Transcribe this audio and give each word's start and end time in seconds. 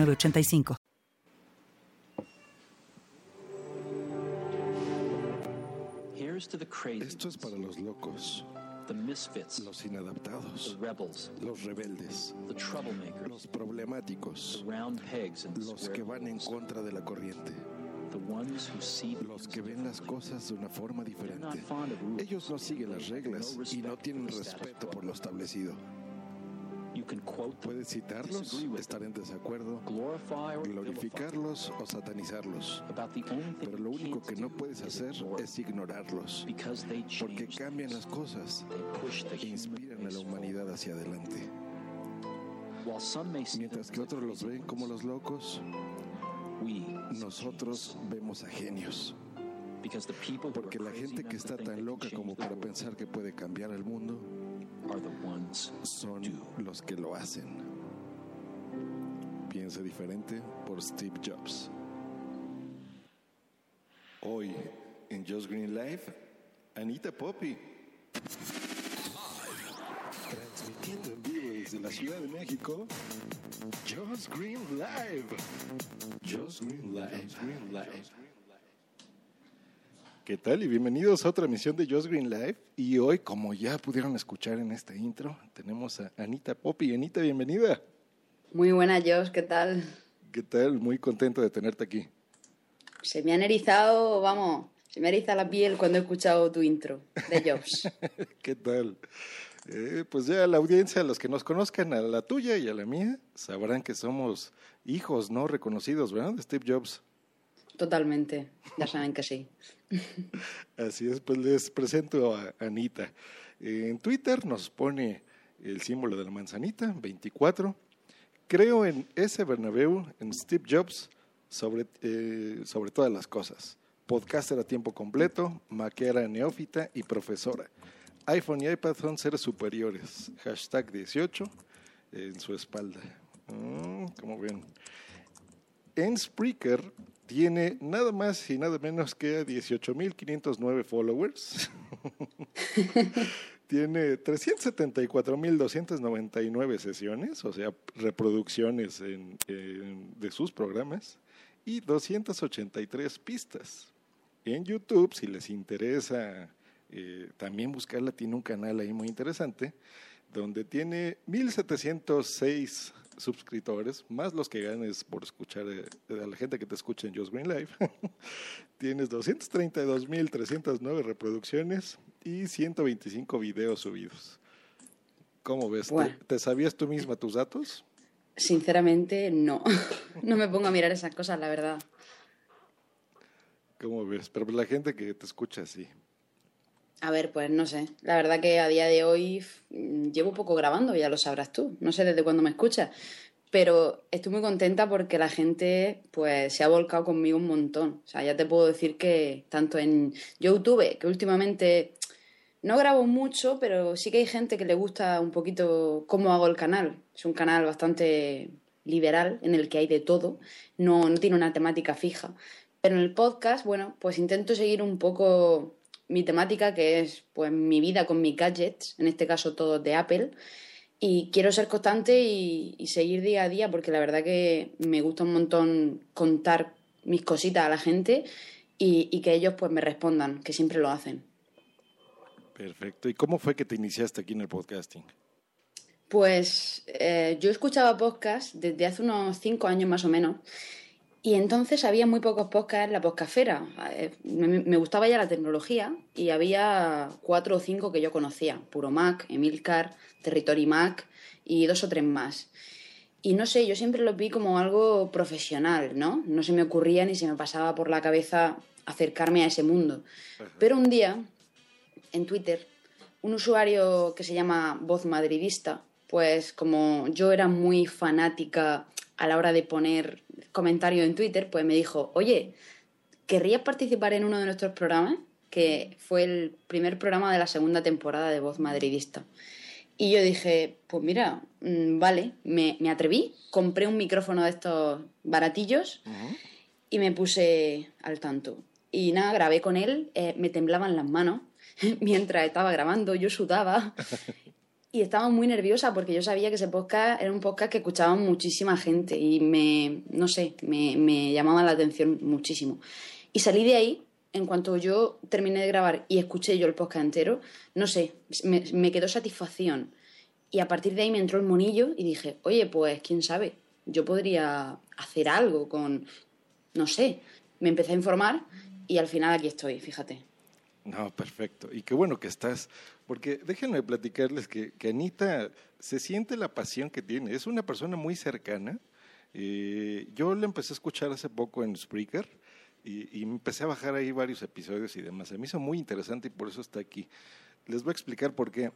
8985. 0.00 0.76
Esto 7.00 7.28
es 7.28 7.38
para 7.38 7.56
los 7.56 7.78
locos, 7.78 8.44
los 9.64 9.84
inadaptados, 9.84 10.76
los 11.40 11.62
rebeldes, 11.62 12.34
los 13.28 13.46
problemáticos, 13.46 14.64
los 15.56 15.88
que 15.88 16.02
van 16.02 16.26
en 16.26 16.38
contra 16.38 16.82
de 16.82 16.92
la 16.92 17.04
corriente. 17.04 17.52
Los 19.26 19.48
que 19.48 19.62
ven 19.62 19.84
las 19.84 20.00
cosas 20.02 20.48
de 20.48 20.54
una 20.54 20.68
forma 20.68 21.02
diferente. 21.02 21.64
Ellos 22.18 22.50
no 22.50 22.58
siguen 22.58 22.90
las 22.90 23.08
reglas 23.08 23.56
y 23.72 23.78
no 23.78 23.96
tienen 23.96 24.28
respeto 24.28 24.90
por 24.90 25.04
lo 25.04 25.12
establecido. 25.12 25.74
Puedes 27.62 27.88
citarlos, 27.88 28.64
estar 28.78 29.02
en 29.02 29.12
desacuerdo, 29.12 29.80
glorificarlos 30.64 31.72
o 31.80 31.86
satanizarlos. 31.86 32.82
Pero 33.60 33.78
lo 33.78 33.90
único 33.90 34.22
que 34.22 34.36
no 34.36 34.50
puedes 34.50 34.82
hacer 34.82 35.14
es 35.42 35.58
ignorarlos, 35.58 36.46
porque 37.20 37.48
cambian 37.48 37.92
las 37.92 38.06
cosas 38.06 38.66
e 39.32 39.46
inspiran 39.46 40.06
a 40.06 40.10
la 40.10 40.18
humanidad 40.18 40.70
hacia 40.70 40.92
adelante. 40.94 41.48
Mientras 43.58 43.90
que 43.90 44.00
otros 44.00 44.22
los 44.22 44.44
ven 44.44 44.62
como 44.62 44.86
los 44.86 45.02
locos, 45.04 45.62
nosotros 47.12 47.98
vemos 48.10 48.44
a 48.44 48.48
genios. 48.48 49.14
Porque 50.54 50.78
la 50.78 50.92
gente 50.92 51.24
que 51.24 51.36
está 51.36 51.56
tan 51.56 51.84
loca 51.84 52.08
como 52.14 52.36
para 52.36 52.54
pensar 52.54 52.94
que 52.96 53.06
puede 53.06 53.32
cambiar 53.34 53.72
el 53.72 53.82
mundo, 53.84 54.20
son 55.82 56.22
los 56.58 56.82
que 56.82 56.96
lo 56.96 57.14
hacen. 57.14 57.44
Piense 59.48 59.82
diferente 59.82 60.40
por 60.66 60.82
Steve 60.82 61.18
Jobs. 61.24 61.70
Hoy 64.22 64.54
en 65.10 65.24
Just 65.26 65.48
Green 65.50 65.74
Life, 65.74 66.12
Anita 66.74 67.12
Poppy. 67.12 67.56
Transmitiendo 70.30 71.12
en 71.12 71.22
vivo 71.22 71.52
desde 71.52 71.80
la 71.80 71.90
Ciudad 71.90 72.18
de 72.18 72.28
México, 72.28 72.86
Just 73.86 74.34
Green 74.34 74.60
Live. 74.78 75.26
Just 76.24 76.62
Green 76.62 76.94
Live. 76.94 77.28
Green 77.40 77.72
Live. 77.72 78.31
¿Qué 80.24 80.36
tal? 80.36 80.62
Y 80.62 80.68
bienvenidos 80.68 81.26
a 81.26 81.30
otra 81.30 81.46
emisión 81.46 81.74
de 81.74 81.84
Just 81.84 82.06
Green 82.06 82.30
Live. 82.30 82.54
Y 82.76 82.96
hoy, 82.98 83.18
como 83.18 83.54
ya 83.54 83.76
pudieron 83.76 84.14
escuchar 84.14 84.60
en 84.60 84.70
esta 84.70 84.94
intro, 84.94 85.36
tenemos 85.52 85.98
a 85.98 86.12
Anita 86.16 86.54
Poppy. 86.54 86.94
Anita, 86.94 87.20
bienvenida. 87.20 87.82
Muy 88.52 88.70
buena, 88.70 89.00
Josh, 89.00 89.32
¿qué 89.32 89.42
tal? 89.42 89.82
¿Qué 90.30 90.44
tal? 90.44 90.78
Muy 90.78 90.96
contento 90.96 91.40
de 91.40 91.50
tenerte 91.50 91.82
aquí. 91.82 92.08
Se 93.02 93.24
me 93.24 93.32
han 93.32 93.42
erizado, 93.42 94.20
vamos, 94.20 94.66
se 94.88 95.00
me 95.00 95.08
eriza 95.08 95.34
la 95.34 95.50
piel 95.50 95.76
cuando 95.76 95.98
he 95.98 96.02
escuchado 96.02 96.52
tu 96.52 96.62
intro 96.62 97.00
de 97.28 97.50
Jobs. 97.50 97.90
¿Qué 98.42 98.54
tal? 98.54 98.96
Eh, 99.70 100.04
pues 100.08 100.26
ya 100.26 100.46
la 100.46 100.58
audiencia, 100.58 101.02
los 101.02 101.18
que 101.18 101.28
nos 101.28 101.42
conozcan, 101.42 101.92
a 101.94 102.00
la 102.00 102.22
tuya 102.22 102.56
y 102.58 102.68
a 102.68 102.74
la 102.74 102.86
mía, 102.86 103.18
sabrán 103.34 103.82
que 103.82 103.96
somos 103.96 104.52
hijos 104.84 105.32
no 105.32 105.48
reconocidos, 105.48 106.12
¿verdad? 106.12 106.34
De 106.34 106.42
Steve 106.42 106.64
Jobs. 106.64 107.02
Totalmente, 107.76 108.50
ya 108.78 108.86
saben 108.86 109.12
que 109.12 109.22
sí. 109.22 109.48
Así 110.76 111.08
es, 111.08 111.20
pues 111.20 111.38
les 111.38 111.70
presento 111.70 112.34
a 112.34 112.54
Anita. 112.58 113.12
En 113.60 113.98
Twitter 113.98 114.44
nos 114.44 114.70
pone 114.70 115.22
el 115.62 115.80
símbolo 115.82 116.16
de 116.16 116.24
la 116.24 116.30
manzanita, 116.30 116.94
24. 117.00 117.74
Creo 118.48 118.84
en 118.84 119.06
ese 119.14 119.44
Bernabéu, 119.44 120.04
en 120.20 120.32
Steve 120.32 120.64
Jobs, 120.68 121.08
sobre, 121.48 121.86
eh, 122.00 122.62
sobre 122.64 122.90
todas 122.90 123.12
las 123.12 123.26
cosas. 123.26 123.76
Podcaster 124.06 124.58
a 124.58 124.64
tiempo 124.64 124.92
completo, 124.92 125.60
maquera 125.68 126.26
neófita 126.26 126.90
y 126.94 127.02
profesora. 127.02 127.68
iPhone 128.26 128.62
y 128.62 128.68
iPad 128.68 128.94
son 128.94 129.18
seres 129.18 129.40
superiores. 129.40 130.30
Hashtag 130.44 130.90
18 130.92 131.44
en 132.12 132.38
su 132.38 132.54
espalda. 132.54 133.00
Mm, 133.48 134.06
como 134.20 134.38
ven. 134.38 134.62
En 135.96 136.16
Spreaker 136.16 136.80
tiene 137.32 137.78
nada 137.80 138.12
más 138.12 138.50
y 138.50 138.58
nada 138.58 138.78
menos 138.78 139.14
que 139.14 139.46
18.509 139.46 140.84
followers. 140.84 141.70
tiene 143.66 144.22
374.299 144.22 146.78
sesiones, 146.78 147.42
o 147.46 147.52
sea, 147.54 147.72
reproducciones 147.96 149.00
de 149.00 150.30
sus 150.30 150.52
programas, 150.52 151.18
y 151.64 151.80
283 151.80 153.18
pistas. 153.18 153.90
En 154.44 154.62
YouTube, 154.62 155.14
si 155.14 155.26
les 155.26 155.48
interesa 155.48 156.50
eh, 156.90 157.30
también 157.38 157.72
buscarla, 157.72 158.12
tiene 158.12 158.34
un 158.34 158.42
canal 158.42 158.78
ahí 158.80 158.92
muy 158.92 159.08
interesante, 159.08 159.72
donde 160.34 160.64
tiene 160.64 161.16
1.706 161.26 162.92
suscriptores, 163.22 164.04
más 164.08 164.34
los 164.34 164.48
que 164.48 164.62
ganes 164.62 165.04
por 165.04 165.22
escuchar 165.22 165.64
eh, 165.68 165.84
a 166.10 166.26
la 166.26 166.36
gente 166.36 166.58
que 166.58 166.66
te 166.66 166.74
escucha 166.74 167.06
en 167.06 167.14
Just 167.14 167.32
Green 167.32 167.48
Live, 167.48 167.68
tienes 168.78 169.10
232.309 169.10 171.02
reproducciones 171.02 171.98
y 172.24 172.46
125 172.46 173.38
videos 173.38 173.80
subidos. 173.80 174.38
¿Cómo 175.42 175.68
ves? 175.70 175.92
¿Te, 176.26 176.38
sabías 176.38 176.74
tú 176.74 176.86
misma 176.86 177.16
tus 177.16 177.34
datos? 177.34 177.84
Sinceramente, 178.36 179.30
no. 179.30 179.62
no 180.22 180.36
me 180.36 180.48
pongo 180.48 180.68
a 180.68 180.70
mirar 180.70 180.92
esas 180.92 181.14
cosas, 181.14 181.38
la 181.40 181.48
verdad. 181.48 181.82
¿Cómo 183.80 184.06
ves? 184.06 184.28
Pero 184.28 184.46
la 184.52 184.64
gente 184.64 184.94
que 184.94 185.14
te 185.14 185.26
escucha, 185.26 185.66
sí. 185.66 185.88
A 187.02 187.10
ver, 187.10 187.32
pues 187.32 187.50
no 187.50 187.66
sé. 187.66 187.88
La 188.02 188.14
verdad 188.14 188.38
que 188.40 188.60
a 188.60 188.68
día 188.68 188.86
de 188.86 189.02
hoy 189.02 189.44
llevo 189.70 190.32
poco 190.32 190.54
grabando, 190.54 190.94
ya 190.94 191.08
lo 191.08 191.18
sabrás 191.18 191.52
tú. 191.52 191.76
No 191.80 191.90
sé 191.90 192.04
desde 192.04 192.22
cuándo 192.22 192.44
me 192.44 192.50
escuchas. 192.50 192.90
Pero 193.50 194.04
estoy 194.12 194.30
muy 194.30 194.40
contenta 194.40 194.88
porque 194.88 195.18
la 195.18 195.28
gente 195.28 196.04
pues 196.12 196.52
se 196.52 196.62
ha 196.62 196.68
volcado 196.68 197.04
conmigo 197.04 197.38
un 197.38 197.48
montón. 197.48 198.02
O 198.04 198.08
sea, 198.08 198.22
ya 198.22 198.36
te 198.36 198.46
puedo 198.46 198.68
decir 198.68 198.98
que 198.98 199.46
tanto 199.48 199.78
en 199.78 200.14
YouTube, 200.38 200.96
que 200.96 201.08
últimamente 201.08 201.94
no 202.62 202.78
grabo 202.78 203.04
mucho, 203.04 203.58
pero 203.58 203.96
sí 203.96 204.12
que 204.12 204.18
hay 204.18 204.26
gente 204.26 204.56
que 204.56 204.64
le 204.64 204.74
gusta 204.74 205.20
un 205.20 205.32
poquito 205.32 206.04
cómo 206.06 206.32
hago 206.32 206.46
el 206.46 206.56
canal. 206.56 207.02
Es 207.16 207.24
un 207.24 207.32
canal 207.32 207.64
bastante 207.64 208.50
liberal 208.84 209.40
en 209.42 209.56
el 209.56 209.68
que 209.68 209.78
hay 209.78 209.88
de 209.88 209.98
todo. 209.98 210.38
No, 210.78 211.08
no 211.08 211.18
tiene 211.18 211.34
una 211.34 211.52
temática 211.52 211.96
fija. 211.96 212.32
Pero 212.80 212.94
en 212.94 213.00
el 213.02 213.12
podcast, 213.12 213.64
bueno, 213.66 213.96
pues 213.98 214.18
intento 214.18 214.54
seguir 214.54 214.82
un 214.82 214.98
poco 214.98 215.74
mi 216.12 216.22
temática, 216.22 216.74
que 216.74 217.00
es 217.00 217.24
pues 217.32 217.50
mi 217.50 217.80
vida 217.80 218.06
con 218.06 218.20
mis 218.20 218.36
gadgets, 218.36 218.94
en 218.98 219.08
este 219.08 219.26
caso 219.26 219.54
todos 219.54 219.82
de 219.82 219.94
Apple. 219.94 220.30
Y 221.00 221.30
quiero 221.32 221.50
ser 221.50 221.66
constante 221.66 222.20
y, 222.20 222.86
seguir 222.86 223.22
día 223.22 223.42
a 223.42 223.48
día 223.48 223.70
porque 223.70 223.90
la 223.90 223.98
verdad 223.98 224.22
que 224.22 224.72
me 224.78 225.00
gusta 225.00 225.24
un 225.24 225.32
montón 225.32 226.04
contar 226.14 226.74
mis 227.02 227.22
cositas 227.22 227.66
a 227.66 227.68
la 227.68 227.78
gente 227.78 228.24
y, 228.78 229.20
que 229.20 229.32
ellos 229.32 229.54
pues 229.58 229.72
me 229.72 229.80
respondan, 229.80 230.42
que 230.42 230.52
siempre 230.52 230.78
lo 230.78 230.90
hacen. 230.90 231.24
Perfecto. 232.54 233.08
¿Y 233.08 233.14
cómo 233.14 233.38
fue 233.38 233.56
que 233.56 233.64
te 233.64 233.74
iniciaste 233.74 234.20
aquí 234.20 234.34
en 234.34 234.42
el 234.42 234.48
podcasting? 234.48 235.02
Pues 236.08 236.84
eh, 236.86 237.38
yo 237.40 237.50
escuchaba 237.50 237.96
podcast 237.96 238.54
desde 238.54 238.86
hace 238.86 239.02
unos 239.02 239.38
cinco 239.38 239.66
años 239.66 239.88
más 239.88 240.04
o 240.04 240.08
menos 240.08 240.36
y 241.24 241.34
entonces 241.34 241.84
había 241.84 242.04
muy 242.06 242.18
pocos 242.18 242.48
podcasts 242.48 242.86
en 242.86 242.92
la 242.92 243.00
podcastfera. 243.00 243.64
Eh, 243.92 244.10
me, 244.24 244.76
gustaba 244.76 245.06
ya 245.06 245.18
la 245.18 245.28
tecnología 245.28 245.94
y 246.16 246.30
había 246.30 247.10
cuatro 247.22 247.56
o 247.56 247.60
cinco 247.60 247.92
que 247.92 248.00
yo 248.00 248.10
conocía. 248.10 248.60
Puro 248.70 248.90
Mac, 248.90 249.26
Emilcar, 249.28 249.94
Territory 250.22 250.66
Mac 250.66 251.06
y 251.44 251.66
dos 251.66 251.84
o 251.84 251.88
tres 251.88 252.02
más. 252.02 252.48
Y 253.22 253.34
no 253.34 253.46
sé, 253.46 253.68
yo 253.68 253.76
siempre 253.76 254.02
lo 254.02 254.14
vi 254.14 254.30
como 254.30 254.58
algo 254.58 255.12
profesional, 255.12 255.92
¿no? 255.94 256.24
No 256.26 256.42
se 256.42 256.52
me 256.52 256.62
ocurría 256.62 257.04
ni 257.04 257.14
se 257.14 257.28
me 257.28 257.36
pasaba 257.36 257.76
por 257.76 257.88
la 257.88 258.00
cabeza 258.00 258.56
acercarme 258.84 259.44
a 259.44 259.46
ese 259.46 259.62
mundo. 259.62 260.02
Pero 260.58 260.76
un 260.76 260.90
día, 260.90 261.22
en 262.10 262.26
Twitter, 262.26 262.66
un 263.20 263.34
usuario 263.34 264.14
que 264.16 264.24
se 264.24 264.34
llama 264.34 264.76
Voz 264.80 265.04
Madridista, 265.04 265.82
pues 266.08 266.52
como 266.52 267.06
yo 267.08 267.30
era 267.30 267.46
muy 267.46 267.86
fanática 267.86 268.86
a 269.16 269.26
la 269.26 269.36
hora 269.36 269.52
de 269.52 269.62
poner 269.62 270.22
comentarios 270.52 271.06
en 271.06 271.14
Twitter, 271.14 271.50
pues 271.50 271.64
me 271.64 271.74
dijo, 271.74 272.10
oye, 272.14 272.54
¿querrías 273.26 273.62
participar 273.62 274.12
en 274.12 274.24
uno 274.24 274.38
de 274.38 274.44
nuestros 274.44 274.72
programas? 274.72 275.16
Que 275.50 275.96
fue 275.98 276.24
el 276.24 276.56
primer 276.66 276.98
programa 276.98 277.32
de 277.32 277.38
la 277.38 277.46
segunda 277.46 277.82
temporada 277.82 278.30
de 278.30 278.40
Voz 278.40 278.58
Madridista. 278.58 279.24
Y 279.98 280.10
yo 280.10 280.22
dije, 280.22 280.78
pues 280.86 281.02
mira, 281.02 281.42
mm, 281.60 281.98
vale, 281.98 282.32
me, 282.44 282.76
atreví, 282.90 283.34
compré 283.50 283.86
un 283.86 283.96
micrófono 283.96 284.42
de 284.42 284.50
estos 284.50 285.02
baratillos 285.22 286.02
y 286.90 286.98
me 286.98 287.12
puse 287.12 287.90
al 288.02 288.18
tanto. 288.18 288.58
Y 288.90 289.12
nada, 289.12 289.32
grabé 289.32 289.60
con 289.60 289.76
él, 289.76 290.10
eh, 290.14 290.34
me 290.36 290.50
temblaban 290.50 290.96
las 290.96 291.08
manos 291.08 291.40
mientras 292.00 292.46
estaba 292.46 292.72
grabando, 292.72 293.14
yo 293.14 293.30
sudaba 293.30 293.94
y 294.92 295.00
estaba 295.00 295.30
muy 295.30 295.46
nerviosa 295.46 295.94
porque 295.94 296.12
yo 296.12 296.22
sabía 296.22 296.50
que 296.50 296.56
ese 296.56 296.68
podcast 296.68 297.20
era 297.22 297.32
un 297.32 297.40
podcast 297.40 297.72
que 297.72 297.78
escuchaba 297.78 298.14
muchísima 298.14 298.76
gente 298.76 299.16
y 299.16 299.40
me, 299.40 300.02
no 300.10 300.28
sé, 300.28 300.54
me, 300.60 300.96
me 300.98 301.32
llamaba 301.32 301.62
la 301.62 301.72
atención 301.72 302.18
muchísimo. 302.20 302.78
Y 303.32 303.40
salí 303.40 303.64
de 303.64 303.74
ahí, 303.74 304.02
en 304.34 304.44
cuanto 304.44 304.76
yo 304.76 305.18
terminé 305.30 305.62
de 305.62 305.68
grabar 305.68 306.04
y 306.08 306.18
escuché 306.18 306.58
yo 306.58 306.66
el 306.66 306.74
podcast 306.74 307.06
entero, 307.06 307.40
no 307.74 307.86
sé, 307.86 308.12
me, 308.44 308.62
me 308.74 308.92
quedó 308.92 309.08
satisfacción. 309.08 309.94
Y 310.50 310.60
a 310.60 310.68
partir 310.68 310.94
de 310.94 311.02
ahí 311.02 311.10
me 311.10 311.18
entró 311.18 311.38
el 311.38 311.46
monillo 311.46 311.94
y 311.96 312.04
dije, 312.04 312.36
oye, 312.42 312.66
pues 312.66 313.00
quién 313.00 313.22
sabe, 313.22 313.54
yo 313.86 314.04
podría 314.04 314.78
hacer 314.98 315.30
algo 315.30 315.70
con, 315.70 316.06
no 316.74 316.86
sé, 316.86 317.20
me 317.60 317.70
empecé 317.70 317.92
a 317.92 317.96
informar 317.96 318.44
y 318.86 318.98
al 318.98 319.08
final 319.08 319.32
aquí 319.32 319.46
estoy, 319.46 319.80
fíjate. 319.80 320.18
No, 320.84 321.10
perfecto. 321.14 321.68
Y 321.72 321.82
qué 321.82 321.94
bueno 321.94 322.18
que 322.18 322.28
estás, 322.28 322.68
porque 323.12 323.36
déjenme 323.44 323.82
platicarles 323.82 324.48
que, 324.48 324.72
que 324.72 324.88
Anita 324.88 325.50
se 325.78 326.00
siente 326.00 326.34
la 326.34 326.54
pasión 326.54 326.88
que 326.88 327.02
tiene. 327.02 327.34
Es 327.34 327.46
una 327.46 327.62
persona 327.62 327.94
muy 327.94 328.16
cercana. 328.16 328.80
Eh, 329.34 330.08
yo 330.14 330.34
la 330.34 330.46
empecé 330.46 330.72
a 330.72 330.76
escuchar 330.76 331.12
hace 331.12 331.28
poco 331.28 331.62
en 331.62 331.76
Spreaker 331.76 332.26
y, 332.82 333.18
y 333.18 333.22
empecé 333.22 333.64
a 333.64 333.66
bajar 333.66 333.96
ahí 333.96 334.12
varios 334.12 334.40
episodios 334.40 334.96
y 334.96 335.02
demás. 335.02 335.28
Se 335.28 335.36
me 335.36 335.44
hizo 335.44 335.60
muy 335.60 335.76
interesante 335.76 336.28
y 336.28 336.30
por 336.30 336.48
eso 336.48 336.62
está 336.62 336.80
aquí. 336.80 337.06
Les 337.66 337.82
voy 337.82 337.90
a 337.90 337.92
explicar 337.92 338.34
por 338.34 338.50
qué. 338.50 338.72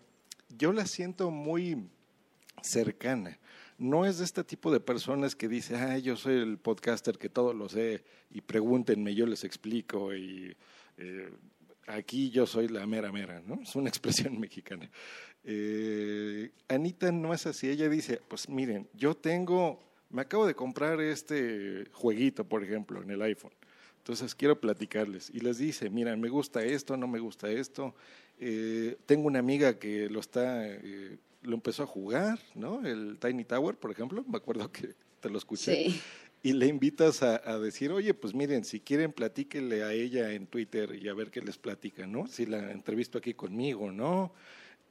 Yo 0.50 0.70
la 0.74 0.84
siento 0.84 1.30
muy 1.30 1.88
cercana. 2.60 3.38
No 3.78 4.04
es 4.04 4.18
de 4.18 4.26
este 4.26 4.44
tipo 4.44 4.70
de 4.70 4.80
personas 4.80 5.34
que 5.34 5.48
dice, 5.48 5.76
ah, 5.76 5.96
yo 5.96 6.14
soy 6.14 6.34
el 6.34 6.58
podcaster 6.58 7.16
que 7.16 7.30
todo 7.30 7.54
lo 7.54 7.70
sé 7.70 8.04
y 8.30 8.42
pregúntenme, 8.42 9.14
yo 9.14 9.24
les 9.24 9.44
explico 9.44 10.14
y 10.14 10.54
eh, 10.98 11.30
aquí 11.86 12.30
yo 12.30 12.46
soy 12.46 12.68
la 12.68 12.86
mera 12.86 13.12
mera, 13.12 13.42
¿no? 13.46 13.60
Es 13.62 13.74
una 13.76 13.88
expresión 13.88 14.38
mexicana. 14.38 14.90
Eh, 15.44 16.50
Anita 16.68 17.12
no 17.12 17.32
es 17.32 17.46
así, 17.46 17.68
ella 17.68 17.88
dice, 17.88 18.20
pues 18.28 18.48
miren, 18.48 18.88
yo 18.94 19.16
tengo, 19.16 19.80
me 20.10 20.22
acabo 20.22 20.46
de 20.46 20.54
comprar 20.54 21.00
este 21.00 21.86
jueguito, 21.92 22.44
por 22.44 22.64
ejemplo, 22.64 23.02
en 23.02 23.10
el 23.10 23.22
iPhone. 23.22 23.52
Entonces 23.98 24.34
quiero 24.34 24.60
platicarles 24.60 25.30
y 25.30 25.40
les 25.40 25.58
dice, 25.58 25.90
miren, 25.90 26.20
me 26.20 26.28
gusta 26.28 26.62
esto, 26.62 26.96
no 26.96 27.08
me 27.08 27.18
gusta 27.18 27.50
esto. 27.50 27.94
Eh, 28.38 28.96
tengo 29.06 29.26
una 29.26 29.40
amiga 29.40 29.78
que 29.78 30.08
lo 30.08 30.20
está, 30.20 30.66
eh, 30.66 31.18
lo 31.42 31.54
empezó 31.54 31.82
a 31.82 31.86
jugar, 31.86 32.38
¿no? 32.54 32.86
El 32.86 33.18
Tiny 33.18 33.44
Tower, 33.44 33.76
por 33.76 33.90
ejemplo, 33.90 34.24
me 34.28 34.36
acuerdo 34.36 34.70
que 34.70 34.94
te 35.20 35.28
lo 35.28 35.38
escuché. 35.38 35.74
Sí 35.74 36.00
y 36.46 36.52
le 36.52 36.66
invitas 36.68 37.24
a, 37.24 37.58
decir, 37.58 37.90
oye, 37.90 38.14
pues 38.14 38.32
miren, 38.32 38.62
si 38.62 38.78
quieren, 38.78 39.12
platíquenle 39.12 39.82
a 39.82 39.92
ella 39.92 40.32
en 40.32 40.46
Twitter 40.46 40.94
y 40.94 41.08
a 41.08 41.12
ver 41.12 41.32
qué 41.32 41.40
les 41.40 41.58
platica, 41.58 42.06
¿no? 42.06 42.28
Si 42.28 42.46
la 42.46 42.70
entrevisto 42.70 43.18
aquí 43.18 43.34
conmigo, 43.34 43.90
¿no? 43.90 44.32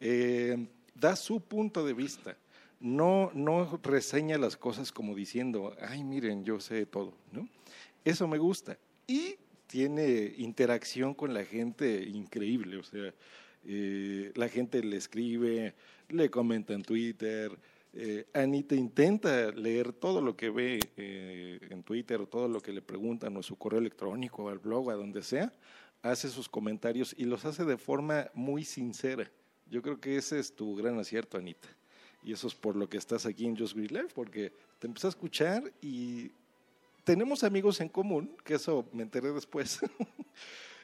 Eh, 0.02 0.68
da 0.94 1.16
su 1.16 1.40
punto 1.40 1.86
de 1.86 1.94
vista. 1.94 2.36
No, 2.82 3.32
no 3.34 3.80
reseña 3.84 4.38
las 4.38 4.58
cosas 4.58 4.92
como 4.92 5.16
diciendo, 5.16 5.74
ay, 5.80 6.04
miren, 6.04 6.44
yo 6.44 6.60
sé 6.60 6.86
todo, 6.86 7.14
¿no? 7.32 7.48
Eso 8.04 8.28
me 8.28 8.38
gusta. 8.38 8.78
Y 9.08 9.38
tiene 9.66 10.34
interacción 10.36 11.14
con 11.14 11.34
la 11.34 11.46
gente 11.46 12.04
increíble, 12.04 12.76
o 12.76 12.84
sea, 12.84 13.14
eh, 13.64 14.34
la 14.36 14.50
gente 14.50 14.84
le 14.84 14.98
escribe, 14.98 15.74
le 16.10 16.30
comenta 16.30 16.74
en 16.74 16.84
Twitter, 16.84 17.58
eh, 17.98 18.26
Anita 18.34 18.76
intenta 18.76 19.52
leer 19.52 19.94
todo 19.94 20.20
lo 20.20 20.36
que 20.36 20.50
ve 20.50 20.80
eh, 20.98 21.60
en 21.70 21.82
Twitter 21.82 22.28
todo 22.28 22.50
lo 22.50 22.60
que 22.60 22.74
le 22.74 22.82
preguntan 22.82 23.38
o 23.38 23.42
su 23.42 23.56
correo 23.56 23.80
electrónico 23.80 24.44
o 24.44 24.50
al 24.50 24.60
blog 24.60 24.92
a 24.92 24.96
donde 24.96 25.24
sea, 25.24 25.54
hace 26.02 26.28
sus 26.28 26.50
comentarios 26.50 27.16
y 27.18 27.24
los 27.24 27.46
hace 27.46 27.64
de 27.64 27.78
forma 27.78 28.30
muy 28.34 28.66
sincera. 28.66 29.32
Yo 29.72 29.82
creo 29.82 30.02
que 30.02 30.18
ese 30.18 30.40
es 30.40 30.54
tu 30.54 30.76
gran 30.76 31.00
acierto, 31.00 31.38
Anita. 31.38 31.70
Y 32.22 32.34
eso 32.34 32.48
es 32.48 32.54
por 32.54 32.76
lo 32.76 32.90
que 32.90 32.98
estás 32.98 33.26
aquí 33.26 33.46
en 33.46 33.58
Just 33.58 33.76
Green 33.76 33.94
Life, 33.94 34.10
porque 34.14 34.52
te 34.78 34.88
empecé 34.88 35.08
a 35.08 35.12
escuchar 35.12 35.72
y 35.82 36.32
tenemos 37.06 37.46
amigos 37.46 37.80
en 37.80 37.88
común, 37.88 38.36
que 38.44 38.56
eso 38.56 38.86
me 38.92 39.04
enteré 39.04 39.32
después, 39.32 39.80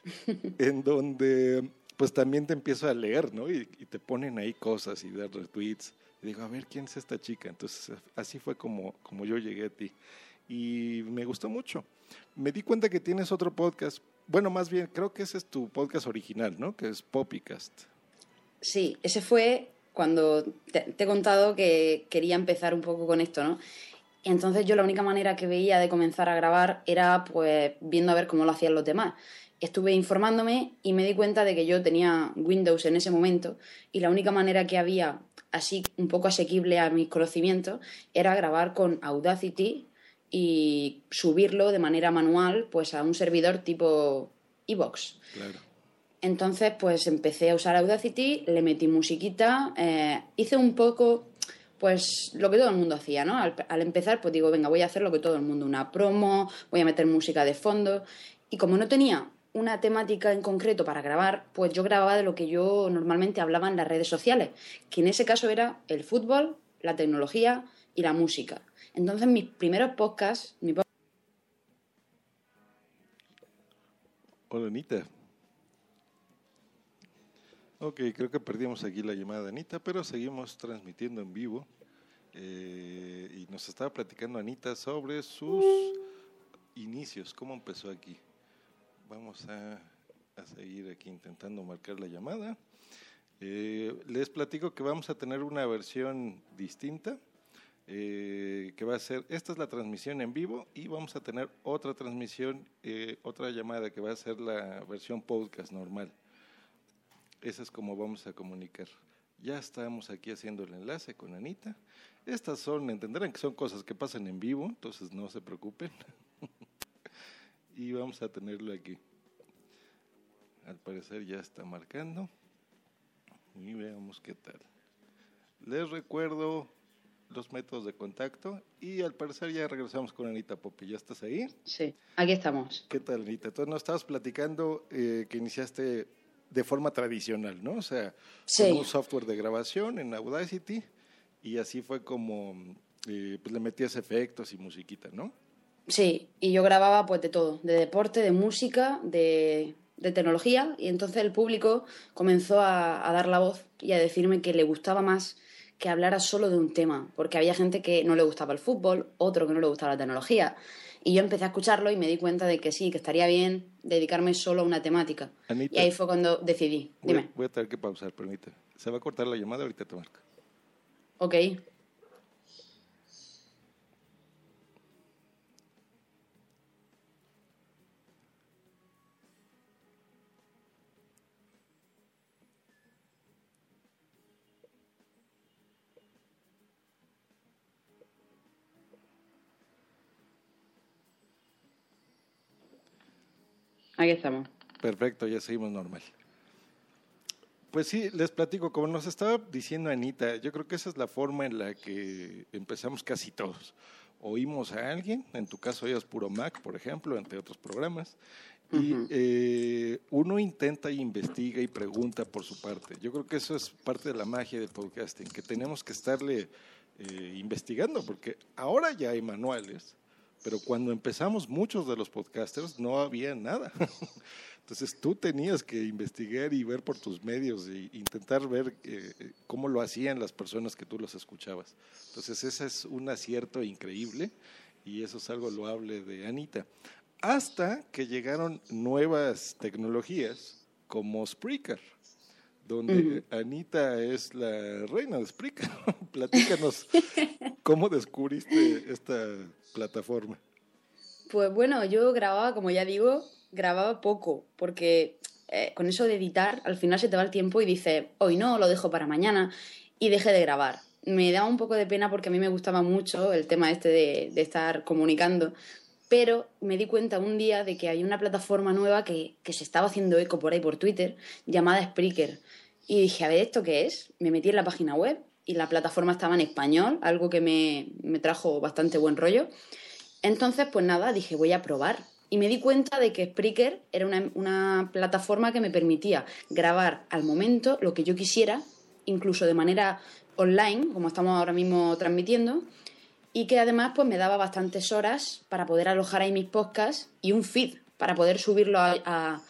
en 0.58 0.82
donde 0.82 1.68
pues 1.98 2.10
también 2.10 2.46
te 2.46 2.54
empiezo 2.54 2.88
a 2.88 2.94
leer, 2.94 3.34
¿no? 3.34 3.50
Y, 3.50 3.68
y 3.78 3.84
te 3.84 3.98
ponen 3.98 4.38
ahí 4.38 4.54
cosas 4.54 5.04
y 5.04 5.10
dar 5.10 5.30
retweets 5.30 5.92
digo, 6.22 6.42
a 6.42 6.48
ver, 6.48 6.66
¿quién 6.66 6.84
es 6.84 6.96
esta 6.96 7.20
chica? 7.20 7.48
Entonces, 7.48 7.96
así 8.16 8.38
fue 8.38 8.54
como, 8.54 8.94
como 9.02 9.24
yo 9.24 9.38
llegué 9.38 9.66
a 9.66 9.70
ti. 9.70 9.92
Y 10.48 11.02
me 11.06 11.24
gustó 11.24 11.48
mucho. 11.48 11.84
Me 12.36 12.52
di 12.52 12.62
cuenta 12.62 12.88
que 12.88 13.00
tienes 13.00 13.32
otro 13.32 13.54
podcast. 13.54 13.98
Bueno, 14.26 14.50
más 14.50 14.70
bien, 14.70 14.88
creo 14.92 15.12
que 15.12 15.22
ese 15.22 15.38
es 15.38 15.44
tu 15.44 15.68
podcast 15.68 16.06
original, 16.06 16.54
¿no? 16.58 16.76
Que 16.76 16.88
es 16.88 17.02
Poppycast. 17.02 17.72
Sí, 18.60 18.96
ese 19.02 19.20
fue 19.20 19.72
cuando 19.92 20.44
te, 20.70 20.94
he 20.96 21.06
contado 21.06 21.56
que 21.56 22.06
quería 22.08 22.36
empezar 22.36 22.74
un 22.74 22.80
poco 22.80 23.06
con 23.06 23.20
esto, 23.20 23.42
¿no? 23.44 23.58
Entonces 24.24 24.64
yo 24.64 24.76
la 24.76 24.84
única 24.84 25.02
manera 25.02 25.34
que 25.34 25.48
veía 25.48 25.80
de 25.80 25.88
comenzar 25.88 26.28
a 26.28 26.36
grabar 26.36 26.82
era 26.86 27.24
pues 27.24 27.72
viendo 27.80 28.12
a 28.12 28.14
ver 28.14 28.28
cómo 28.28 28.44
lo 28.44 28.52
hacían 28.52 28.74
los 28.74 28.84
demás. 28.84 29.14
Estuve 29.60 29.92
informándome 29.92 30.74
y 30.82 30.92
me 30.92 31.04
di 31.04 31.14
cuenta 31.14 31.44
de 31.44 31.56
que 31.56 31.66
yo 31.66 31.82
tenía 31.82 32.32
Windows 32.36 32.84
en 32.84 32.96
ese 32.96 33.10
momento 33.10 33.58
y 33.90 34.00
la 34.00 34.10
única 34.10 34.30
manera 34.30 34.66
que 34.66 34.78
había 34.78 35.20
así 35.52 35.82
un 35.96 36.08
poco 36.08 36.28
asequible 36.28 36.78
a 36.78 36.90
mis 36.90 37.08
conocimientos 37.08 37.80
era 38.14 38.34
grabar 38.34 38.74
con 38.74 38.98
Audacity 39.02 39.86
y 40.30 41.02
subirlo 41.10 41.70
de 41.70 41.78
manera 41.78 42.10
manual 42.10 42.68
pues 42.70 42.94
a 42.94 43.02
un 43.02 43.14
servidor 43.14 43.58
tipo 43.58 44.32
Evox. 44.66 45.18
Entonces 46.20 46.72
pues 46.78 47.06
empecé 47.06 47.50
a 47.50 47.54
usar 47.54 47.76
Audacity, 47.76 48.44
le 48.46 48.62
metí 48.62 48.88
musiquita, 48.88 49.74
eh, 49.76 50.22
hice 50.36 50.56
un 50.56 50.74
poco 50.74 51.28
pues 51.78 52.30
lo 52.34 52.50
que 52.50 52.58
todo 52.58 52.70
el 52.70 52.76
mundo 52.76 52.94
hacía, 52.94 53.24
¿no? 53.24 53.36
Al, 53.36 53.54
al, 53.68 53.82
empezar 53.82 54.20
pues 54.20 54.32
digo, 54.32 54.50
venga, 54.50 54.68
voy 54.68 54.82
a 54.82 54.86
hacer 54.86 55.02
lo 55.02 55.10
que 55.10 55.18
todo 55.18 55.34
el 55.34 55.42
mundo, 55.42 55.66
una 55.66 55.90
promo, 55.90 56.50
voy 56.70 56.80
a 56.80 56.84
meter 56.84 57.06
música 57.06 57.44
de 57.44 57.54
fondo 57.54 58.04
y 58.48 58.56
como 58.56 58.76
no 58.76 58.88
tenía 58.88 59.28
una 59.52 59.80
temática 59.80 60.32
en 60.32 60.42
concreto 60.42 60.84
para 60.84 61.02
grabar, 61.02 61.44
pues 61.52 61.72
yo 61.72 61.82
grababa 61.82 62.16
de 62.16 62.22
lo 62.22 62.34
que 62.34 62.48
yo 62.48 62.88
normalmente 62.90 63.40
hablaba 63.40 63.68
en 63.68 63.76
las 63.76 63.86
redes 63.86 64.08
sociales, 64.08 64.50
que 64.88 65.02
en 65.02 65.08
ese 65.08 65.24
caso 65.24 65.50
era 65.50 65.80
el 65.88 66.04
fútbol, 66.04 66.56
la 66.80 66.96
tecnología 66.96 67.64
y 67.94 68.02
la 68.02 68.12
música. 68.12 68.62
Entonces 68.94 69.28
mis 69.28 69.44
primeros 69.44 69.94
podcasts... 69.94 70.56
Mi 70.60 70.74
Hola 74.48 74.66
Anita. 74.66 75.06
Ok, 77.78 78.00
creo 78.14 78.30
que 78.30 78.38
perdimos 78.38 78.84
aquí 78.84 79.02
la 79.02 79.14
llamada 79.14 79.44
de 79.44 79.48
Anita, 79.48 79.78
pero 79.78 80.04
seguimos 80.04 80.56
transmitiendo 80.56 81.20
en 81.22 81.32
vivo. 81.32 81.66
Eh, 82.34 83.30
y 83.34 83.52
nos 83.52 83.68
estaba 83.68 83.92
platicando 83.92 84.38
Anita 84.38 84.76
sobre 84.76 85.22
sus 85.22 85.64
inicios, 86.74 87.34
cómo 87.34 87.52
empezó 87.52 87.90
aquí 87.90 88.18
vamos 89.12 89.46
a, 89.46 89.78
seguir 90.56 90.90
aquí 90.90 91.10
intentando 91.10 91.62
marcar 91.62 92.00
la 92.00 92.06
llamada. 92.06 92.56
Eh, 93.40 93.94
les 94.06 94.30
platico 94.30 94.72
que 94.72 94.82
vamos 94.82 95.10
a 95.10 95.14
tener 95.14 95.42
una 95.42 95.66
versión 95.66 96.42
distinta, 96.56 97.18
eh, 97.86 98.72
que 98.74 98.84
va 98.86 98.96
a 98.96 98.98
ser, 98.98 99.26
esta 99.28 99.52
es 99.52 99.58
la 99.58 99.68
transmisión 99.68 100.22
en 100.22 100.32
vivo 100.32 100.66
y 100.72 100.88
vamos 100.88 101.14
a 101.14 101.20
tener 101.20 101.50
otra 101.62 101.92
transmisión, 101.92 102.66
eh, 102.82 103.18
otra 103.22 103.50
llamada 103.50 103.90
que 103.90 104.00
va 104.00 104.12
a 104.12 104.16
ser 104.16 104.40
la 104.40 104.82
versión 104.84 105.20
podcast 105.20 105.72
normal. 105.72 106.10
Esa 107.42 107.62
es 107.62 107.70
como 107.70 107.94
vamos 107.94 108.26
a 108.26 108.32
comunicar. 108.32 108.88
Ya 109.42 109.58
estamos 109.58 110.08
aquí 110.08 110.30
haciendo 110.30 110.62
el 110.62 110.72
enlace 110.72 111.14
con 111.14 111.34
Anita. 111.34 111.76
Estas 112.24 112.60
son, 112.60 112.88
entenderán 112.88 113.32
que 113.32 113.40
son 113.40 113.52
cosas 113.52 113.82
que 113.82 113.94
pasan 113.94 114.26
en 114.26 114.40
vivo, 114.40 114.64
entonces 114.64 115.12
no 115.12 115.28
se 115.28 115.42
preocupen. 115.42 115.90
Y 117.76 117.92
vamos 117.92 118.22
a 118.22 118.28
tenerlo 118.28 118.72
aquí. 118.72 118.98
Al 120.66 120.76
parecer 120.76 121.24
ya 121.24 121.40
está 121.40 121.64
marcando. 121.64 122.28
Y 123.54 123.74
veamos 123.74 124.20
qué 124.20 124.34
tal. 124.34 124.60
Les 125.60 125.88
recuerdo 125.90 126.72
los 127.30 127.52
métodos 127.52 127.84
de 127.84 127.94
contacto 127.94 128.62
y 128.80 129.02
al 129.02 129.14
parecer 129.14 129.52
ya 129.52 129.66
regresamos 129.68 130.12
con 130.12 130.28
Anita 130.28 130.56
Popi. 130.56 130.86
¿Ya 130.86 130.96
estás 130.96 131.22
ahí? 131.22 131.46
Sí, 131.64 131.94
aquí 132.16 132.32
estamos. 132.32 132.86
¿Qué 132.88 133.00
tal, 133.00 133.22
Anita? 133.22 133.48
Entonces 133.48 133.70
nos 133.70 133.82
estabas 133.82 134.04
platicando 134.04 134.86
eh, 134.90 135.26
que 135.28 135.38
iniciaste 135.38 136.08
de 136.50 136.64
forma 136.64 136.90
tradicional, 136.90 137.62
¿no? 137.62 137.74
O 137.74 137.82
sea, 137.82 138.14
con 138.56 138.72
un 138.72 138.84
software 138.84 139.24
de 139.24 139.36
grabación 139.36 139.98
en 139.98 140.12
Audacity 140.14 140.82
y 141.42 141.56
así 141.58 141.80
fue 141.80 142.04
como 142.04 142.54
eh, 143.08 143.38
pues 143.42 143.52
le 143.52 143.60
metías 143.60 143.96
efectos 143.96 144.52
y 144.52 144.58
musiquita, 144.58 145.08
¿no? 145.12 145.32
Sí, 145.88 146.28
y 146.40 146.52
yo 146.52 146.62
grababa 146.62 147.06
pues 147.06 147.20
de 147.20 147.28
todo, 147.28 147.60
de 147.62 147.74
deporte, 147.74 148.20
de 148.20 148.32
música, 148.32 149.00
de, 149.02 149.74
de 149.96 150.12
tecnología, 150.12 150.74
y 150.78 150.88
entonces 150.88 151.22
el 151.22 151.32
público 151.32 151.84
comenzó 152.14 152.60
a, 152.60 153.08
a 153.08 153.12
dar 153.12 153.26
la 153.26 153.38
voz 153.38 153.64
y 153.80 153.92
a 153.92 153.98
decirme 153.98 154.40
que 154.40 154.54
le 154.54 154.62
gustaba 154.62 155.02
más 155.02 155.36
que 155.78 155.88
hablara 155.88 156.20
solo 156.20 156.48
de 156.48 156.56
un 156.56 156.72
tema, 156.72 157.10
porque 157.16 157.38
había 157.38 157.54
gente 157.54 157.82
que 157.82 158.04
no 158.04 158.14
le 158.14 158.22
gustaba 158.22 158.52
el 158.52 158.60
fútbol, 158.60 159.08
otro 159.18 159.48
que 159.48 159.52
no 159.52 159.60
le 159.60 159.66
gustaba 159.66 159.92
la 159.92 159.98
tecnología. 159.98 160.54
Y 161.02 161.14
yo 161.14 161.20
empecé 161.20 161.42
a 161.42 161.48
escucharlo 161.48 161.90
y 161.90 161.96
me 161.96 162.06
di 162.06 162.16
cuenta 162.18 162.46
de 162.46 162.60
que 162.60 162.70
sí, 162.70 162.92
que 162.92 162.98
estaría 162.98 163.26
bien 163.26 163.66
dedicarme 163.82 164.34
solo 164.34 164.62
a 164.62 164.64
una 164.64 164.80
temática. 164.82 165.32
Anita. 165.48 165.74
y 165.74 165.78
ahí 165.80 165.90
fue 165.90 166.06
cuando 166.06 166.36
decidí. 166.36 166.92
Dime. 167.02 167.30
voy 167.34 167.46
a 167.46 167.48
tener 167.48 167.68
que 167.68 167.76
pausar, 167.76 168.12
permíteme. 168.12 168.54
Se 168.76 168.92
va 168.92 168.98
a 168.98 169.00
cortar 169.00 169.26
la 169.26 169.34
llamada, 169.34 169.62
ahorita 169.62 169.84
te 169.84 169.96
marco. 169.96 170.20
Ok. 171.18 171.34
Aquí 194.02 194.10
estamos. 194.10 194.48
Perfecto, 194.80 195.28
ya 195.28 195.40
seguimos 195.40 195.70
normal. 195.70 196.02
Pues 197.70 197.86
sí, 197.86 198.10
les 198.10 198.32
platico, 198.32 198.72
como 198.72 198.88
nos 198.88 199.06
estaba 199.06 199.38
diciendo 199.38 199.90
Anita, 199.90 200.36
yo 200.36 200.50
creo 200.50 200.66
que 200.66 200.74
esa 200.74 200.90
es 200.90 200.96
la 200.96 201.06
forma 201.06 201.46
en 201.46 201.56
la 201.56 201.74
que 201.74 202.44
empezamos 202.52 203.04
casi 203.04 203.30
todos. 203.30 203.74
Oímos 204.20 204.72
a 204.72 204.90
alguien, 204.90 205.24
en 205.32 205.46
tu 205.46 205.56
caso 205.56 205.86
oías 205.86 206.04
Puro 206.04 206.28
Mac, 206.28 206.60
por 206.62 206.74
ejemplo, 206.74 207.16
entre 207.16 207.38
otros 207.38 207.56
programas, 207.56 208.16
y 208.72 208.94
eh, 209.08 210.00
uno 210.10 210.38
intenta 210.40 210.90
y 210.90 211.00
investiga 211.00 211.62
y 211.62 211.68
pregunta 211.68 212.24
por 212.24 212.42
su 212.42 212.60
parte. 212.60 212.96
Yo 213.00 213.12
creo 213.12 213.26
que 213.26 213.36
eso 213.36 213.54
es 213.54 213.70
parte 213.70 214.08
de 214.08 214.18
la 214.18 214.24
magia 214.24 214.58
del 214.58 214.68
podcasting, 214.68 215.28
que 215.28 215.42
tenemos 215.42 215.84
que 215.84 215.92
estarle 215.92 216.48
eh, 216.98 217.34
investigando, 217.36 218.04
porque 218.04 218.36
ahora 218.56 218.90
ya 218.92 219.10
hay 219.10 219.22
manuales, 219.22 219.94
pero 220.42 220.58
cuando 220.58 220.92
empezamos 220.92 221.48
muchos 221.48 221.86
de 221.86 221.96
los 221.96 222.10
podcasters 222.10 222.78
no 222.78 223.00
había 223.00 223.34
nada. 223.34 223.72
Entonces 224.60 224.98
tú 224.98 225.14
tenías 225.14 225.62
que 225.62 225.82
investigar 225.82 226.52
y 226.54 226.64
ver 226.64 226.82
por 226.82 226.98
tus 226.98 227.22
medios 227.22 227.68
e 227.68 227.90
intentar 227.92 228.46
ver 228.48 228.76
eh, 228.84 229.32
cómo 229.46 229.68
lo 229.68 229.80
hacían 229.80 230.20
las 230.20 230.32
personas 230.32 230.76
que 230.76 230.86
tú 230.86 230.98
los 230.98 231.14
escuchabas. 231.14 231.74
Entonces 232.08 232.42
ese 232.44 232.66
es 232.66 232.84
un 232.84 233.08
acierto 233.08 233.62
increíble 233.62 234.30
y 234.84 235.02
eso 235.02 235.18
es 235.18 235.30
algo 235.30 235.50
loable 235.50 236.02
de 236.02 236.26
Anita. 236.26 236.66
Hasta 237.20 237.82
que 237.90 238.06
llegaron 238.06 238.60
nuevas 238.70 239.56
tecnologías 239.58 240.66
como 240.86 241.26
Spreaker, 241.26 241.80
donde 242.76 243.24
Anita 243.30 244.02
es 244.02 244.34
la 244.34 244.86
reina 244.86 245.18
de 245.18 245.26
Spreaker. 245.26 245.68
Platícanos 246.12 246.88
cómo 247.62 247.88
descubriste 247.88 248.84
esta 248.90 249.16
plataforma. 249.74 250.38
Pues 251.30 251.52
bueno, 251.52 251.84
yo 251.84 252.12
grababa, 252.12 252.54
como 252.54 252.70
ya 252.70 252.84
digo, 252.84 253.24
grababa 253.52 254.00
poco, 254.00 254.44
porque 254.56 255.18
eh, 255.48 255.72
con 255.74 255.86
eso 255.86 256.04
de 256.04 256.16
editar, 256.16 256.60
al 256.64 256.76
final 256.76 256.98
se 256.98 257.08
te 257.08 257.16
va 257.16 257.22
el 257.22 257.30
tiempo 257.30 257.60
y 257.60 257.64
dices, 257.64 258.04
hoy 258.18 258.36
no, 258.36 258.58
lo 258.58 258.68
dejo 258.68 258.90
para 258.90 259.06
mañana, 259.06 259.52
y 259.98 260.08
dejé 260.08 260.32
de 260.32 260.42
grabar. 260.42 260.80
Me 261.04 261.32
daba 261.32 261.48
un 261.48 261.56
poco 261.56 261.74
de 261.74 261.86
pena 261.86 262.10
porque 262.10 262.28
a 262.28 262.32
mí 262.32 262.38
me 262.38 262.48
gustaba 262.48 262.82
mucho 262.82 263.32
el 263.32 263.46
tema 263.46 263.70
este 263.70 263.88
de, 263.88 264.30
de 264.32 264.40
estar 264.40 264.84
comunicando, 264.84 265.52
pero 266.08 266.46
me 266.60 266.76
di 266.76 266.86
cuenta 266.86 267.18
un 267.18 267.38
día 267.38 267.64
de 267.64 267.78
que 267.78 267.88
hay 267.88 268.04
una 268.04 268.18
plataforma 268.18 268.74
nueva 268.74 269.02
que, 269.02 269.36
que 269.42 269.54
se 269.54 269.64
estaba 269.64 269.86
haciendo 269.86 270.18
eco 270.18 270.38
por 270.38 270.52
ahí 270.52 270.60
por 270.60 270.76
Twitter, 270.76 271.16
llamada 271.46 271.82
Spreaker. 271.82 272.38
Y 272.86 273.00
dije, 273.00 273.24
a 273.24 273.28
ver, 273.28 273.38
¿esto 273.38 273.62
qué 273.62 273.86
es? 273.86 274.12
Me 274.18 274.30
metí 274.30 274.48
en 274.50 274.56
la 274.56 274.64
página 274.64 274.94
web 274.94 275.18
y 275.44 275.54
la 275.54 275.68
plataforma 275.68 276.12
estaba 276.12 276.34
en 276.34 276.40
español, 276.40 276.98
algo 277.02 277.30
que 277.30 277.40
me, 277.40 277.88
me 278.02 278.18
trajo 278.18 278.60
bastante 278.60 278.98
buen 278.98 279.16
rollo. 279.16 279.48
Entonces, 280.22 280.66
pues 280.72 280.84
nada, 280.84 281.12
dije, 281.12 281.36
voy 281.36 281.52
a 281.52 281.62
probar. 281.62 281.98
Y 282.30 282.38
me 282.38 282.48
di 282.48 282.60
cuenta 282.60 282.98
de 282.98 283.12
que 283.12 283.26
Spreaker 283.26 283.82
era 283.92 284.06
una, 284.06 284.30
una, 284.34 284.90
plataforma 284.92 285.52
que 285.52 285.60
me 285.60 285.70
permitía 285.70 286.24
grabar 286.48 287.04
al 287.10 287.24
momento 287.24 287.78
lo 287.82 287.92
que 287.92 288.04
yo 288.04 288.14
quisiera, 288.14 288.62
incluso 289.04 289.44
de 289.44 289.54
manera 289.54 290.00
online, 290.36 290.88
como 290.92 291.08
estamos 291.08 291.38
ahora 291.38 291.52
mismo 291.52 291.96
transmitiendo, 291.98 292.62
y 293.32 293.46
que 293.46 293.58
además 293.58 293.92
pues 293.94 294.08
me 294.08 294.16
daba 294.16 294.36
bastantes 294.36 294.92
horas 294.92 295.42
para 295.48 295.66
poder 295.66 295.88
alojar 295.88 296.22
ahí 296.22 296.32
mis 296.32 296.46
podcasts 296.46 297.10
y 297.20 297.32
un 297.32 297.44
feed 297.44 297.78
para 297.98 298.14
poder 298.14 298.38
subirlo 298.38 298.78
a, 298.78 298.94
a 299.04 299.42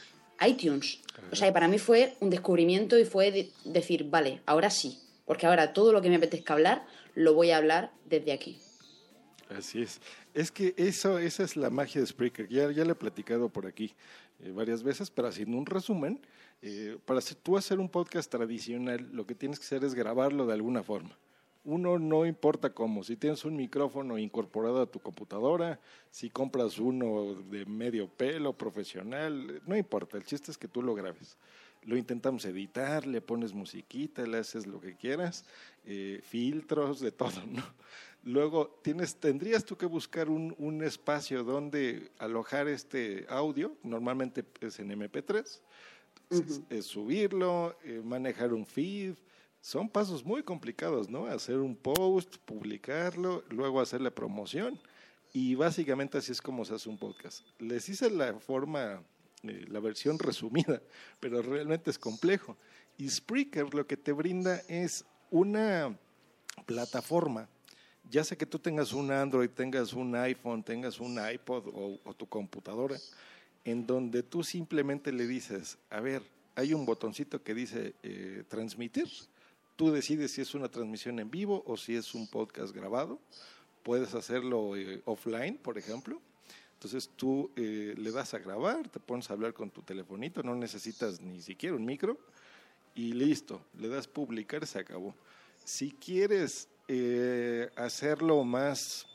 iTunes. 0.47 1.01
O 1.31 1.37
sea, 1.37 1.53
para 1.53 1.69
mí 1.69 1.79
fue 1.79 2.15
un 2.21 2.31
descubrimiento 2.31 2.99
y 2.99 3.05
fue 3.05 3.31
de 3.31 3.51
decir, 3.65 4.05
vale, 4.11 4.41
ahora 4.47 4.71
sí, 4.71 4.99
porque 5.25 5.47
ahora 5.47 5.73
todo 5.73 5.93
lo 5.93 6.03
que 6.03 6.09
me 6.09 6.17
apetezca 6.17 6.55
hablar 6.55 6.85
lo 7.15 7.35
voy 7.35 7.51
a 7.51 7.59
hablar 7.59 7.93
desde 8.07 8.33
aquí. 8.33 8.59
Así 9.57 9.83
es. 9.83 10.01
Es 10.35 10.51
que 10.51 10.75
eso, 10.77 11.19
esa 11.19 11.43
es 11.43 11.57
la 11.57 11.71
magia 11.71 12.01
de 12.01 12.07
Spreaker. 12.07 12.49
Ya, 12.49 12.71
ya 12.71 12.85
le 12.85 12.93
he 12.93 12.95
platicado 12.95 13.51
por 13.51 13.67
aquí 13.67 13.95
eh, 14.41 14.51
varias 14.51 14.83
veces, 14.83 15.11
pero 15.11 15.29
haciendo 15.29 15.59
un 15.59 15.67
resumen, 15.67 16.21
eh, 16.63 16.97
para 17.05 17.19
hacer, 17.19 17.37
tú 17.37 17.57
hacer 17.57 17.79
un 17.79 17.89
podcast 17.89 18.31
tradicional, 18.31 19.09
lo 19.13 19.27
que 19.27 19.35
tienes 19.35 19.59
que 19.59 19.67
hacer 19.67 19.85
es 19.85 19.95
grabarlo 19.95 20.47
de 20.47 20.55
alguna 20.55 20.83
forma. 20.83 21.19
Uno 21.65 21.97
no 21.99 22.27
importa 22.27 22.75
cómo, 22.75 23.05
si 23.05 23.17
tienes 23.17 23.45
un 23.45 23.55
micrófono 23.55 24.19
incorporado 24.19 24.83
a 24.83 24.91
tu 24.91 24.99
computadora, 24.99 25.79
si 26.11 26.29
compras 26.29 26.79
uno 26.79 27.35
de 27.35 27.65
medio 27.67 28.09
pelo, 28.09 28.53
profesional, 28.53 29.63
no 29.65 29.77
importa, 29.77 30.17
el 30.17 30.25
chiste 30.25 30.51
es 30.51 30.59
que 30.59 30.67
tú 30.67 30.83
lo 30.83 30.95
grabes. 30.95 31.37
Lo 31.85 31.97
intentamos 31.97 32.45
editar, 32.45 33.07
le 33.07 33.21
pones 33.21 33.53
musiquita, 33.53 34.27
le 34.27 34.39
haces 34.39 34.67
lo 34.67 34.81
que 34.81 34.97
quieras, 34.97 35.45
eh, 35.85 36.21
filtros, 36.25 36.99
de 36.99 37.13
todo, 37.13 37.47
¿no? 37.47 37.63
Luego 38.25 38.81
tienes, 38.83 39.17
tendrías 39.17 39.65
tú 39.65 39.77
que 39.77 39.87
buscar 39.87 40.31
un, 40.31 40.55
un, 40.59 40.83
espacio 40.83 41.43
donde 41.45 42.11
alojar 42.19 42.69
este 42.69 43.25
audio, 43.29 43.77
normalmente 43.83 44.45
es 44.61 44.79
en 44.79 44.91
MP3, 44.91 45.61
uh 46.31 46.37
-huh. 46.37 46.47
es, 46.49 46.61
es 46.71 46.87
subirlo, 46.87 47.77
eh, 47.85 48.01
manejar 48.05 48.53
un 48.53 48.65
feed, 48.65 49.15
son 49.63 49.89
pasos 49.89 50.23
muy 50.23 50.43
complicados, 50.43 51.09
¿no? 51.09 51.25
Hacer 51.25 51.57
un 51.57 51.75
post, 51.75 52.37
publicarlo, 52.45 53.43
luego 53.49 53.81
hacer 53.81 54.03
la 54.03 54.11
promoción 54.11 54.79
y 55.33 55.55
básicamente 55.55 56.19
así 56.19 56.33
es 56.33 56.43
como 56.43 56.67
se 56.67 56.75
hace 56.75 56.91
un 56.91 56.99
podcast. 56.99 57.47
Les 57.59 57.89
hice 57.89 58.11
la 58.11 58.35
forma, 58.35 59.03
eh, 59.45 59.65
la 59.69 59.81
versión 59.81 60.19
resumida, 60.19 60.83
pero 61.21 61.41
realmente 61.41 61.91
es 61.91 61.99
complejo. 61.99 62.59
Y 62.99 63.09
Spreaker 63.09 63.73
lo 63.73 63.87
que 63.87 63.97
te 63.97 64.13
brinda 64.13 64.61
es 64.69 65.07
una 65.31 65.97
plataforma 66.67 67.49
ya 68.11 68.25
sea 68.25 68.37
que 68.37 68.47
tú 68.47 68.59
tengas 68.59 68.93
un 68.93 69.11
Android, 69.11 69.49
tengas 69.49 69.93
un 69.93 70.15
iPhone, 70.17 70.63
tengas 70.63 71.01
un 71.01 71.19
iPod 71.19 71.69
o, 71.69 71.99
o, 72.05 72.15
tu 72.15 72.27
computadora, 72.27 72.99
en 73.65 73.87
donde 73.87 74.23
tú 74.23 74.43
simplemente 74.43 75.13
le 75.13 75.27
dices, 75.27 75.79
a 75.89 76.01
ver, 76.01 76.23
hay 76.55 76.75
un 76.75 76.85
botoncito 76.85 77.43
que 77.43 77.55
dice 77.55 77.95
eh, 78.03 78.45
transmitir, 78.49 79.09
tú 79.83 79.91
decides 79.91 80.31
si 80.31 80.41
es 80.41 80.55
una 80.55 80.69
transmisión 80.69 81.19
en 81.19 81.29
vivo 81.29 81.65
o 81.67 81.77
si 81.77 81.97
es 81.97 82.15
un 82.15 82.29
podcast 82.29 82.73
grabado, 82.73 83.19
puedes 83.83 84.15
hacerlo 84.15 84.77
eh, 84.77 85.03
offline, 85.07 85.59
por 85.59 85.77
ejemplo. 85.77 86.21
Entonces 86.75 87.11
tú 87.17 87.51
eh, 87.57 87.93
le 87.99 88.13
das 88.13 88.33
a 88.33 88.39
grabar, 88.39 88.89
te 88.89 89.01
pones 89.01 89.29
a 89.29 89.33
hablar 89.33 89.53
con 89.55 89.71
tu 89.73 89.83
telefonito, 89.83 90.45
no 90.45 90.55
necesitas 90.55 91.21
ni 91.21 91.43
siquiera 91.43 91.75
un 91.75 91.85
micro 91.85 92.17
y 92.95 93.13
listo, 93.13 93.61
le 93.77 93.89
das 93.89 94.07
publicar, 94.07 94.65
se 94.69 94.79
acabó. 94.79 95.17
Si 95.65 95.91
quieres 95.91 96.69
eh, 96.87 97.69
hacerlo 97.75 98.45
más 98.45 99.09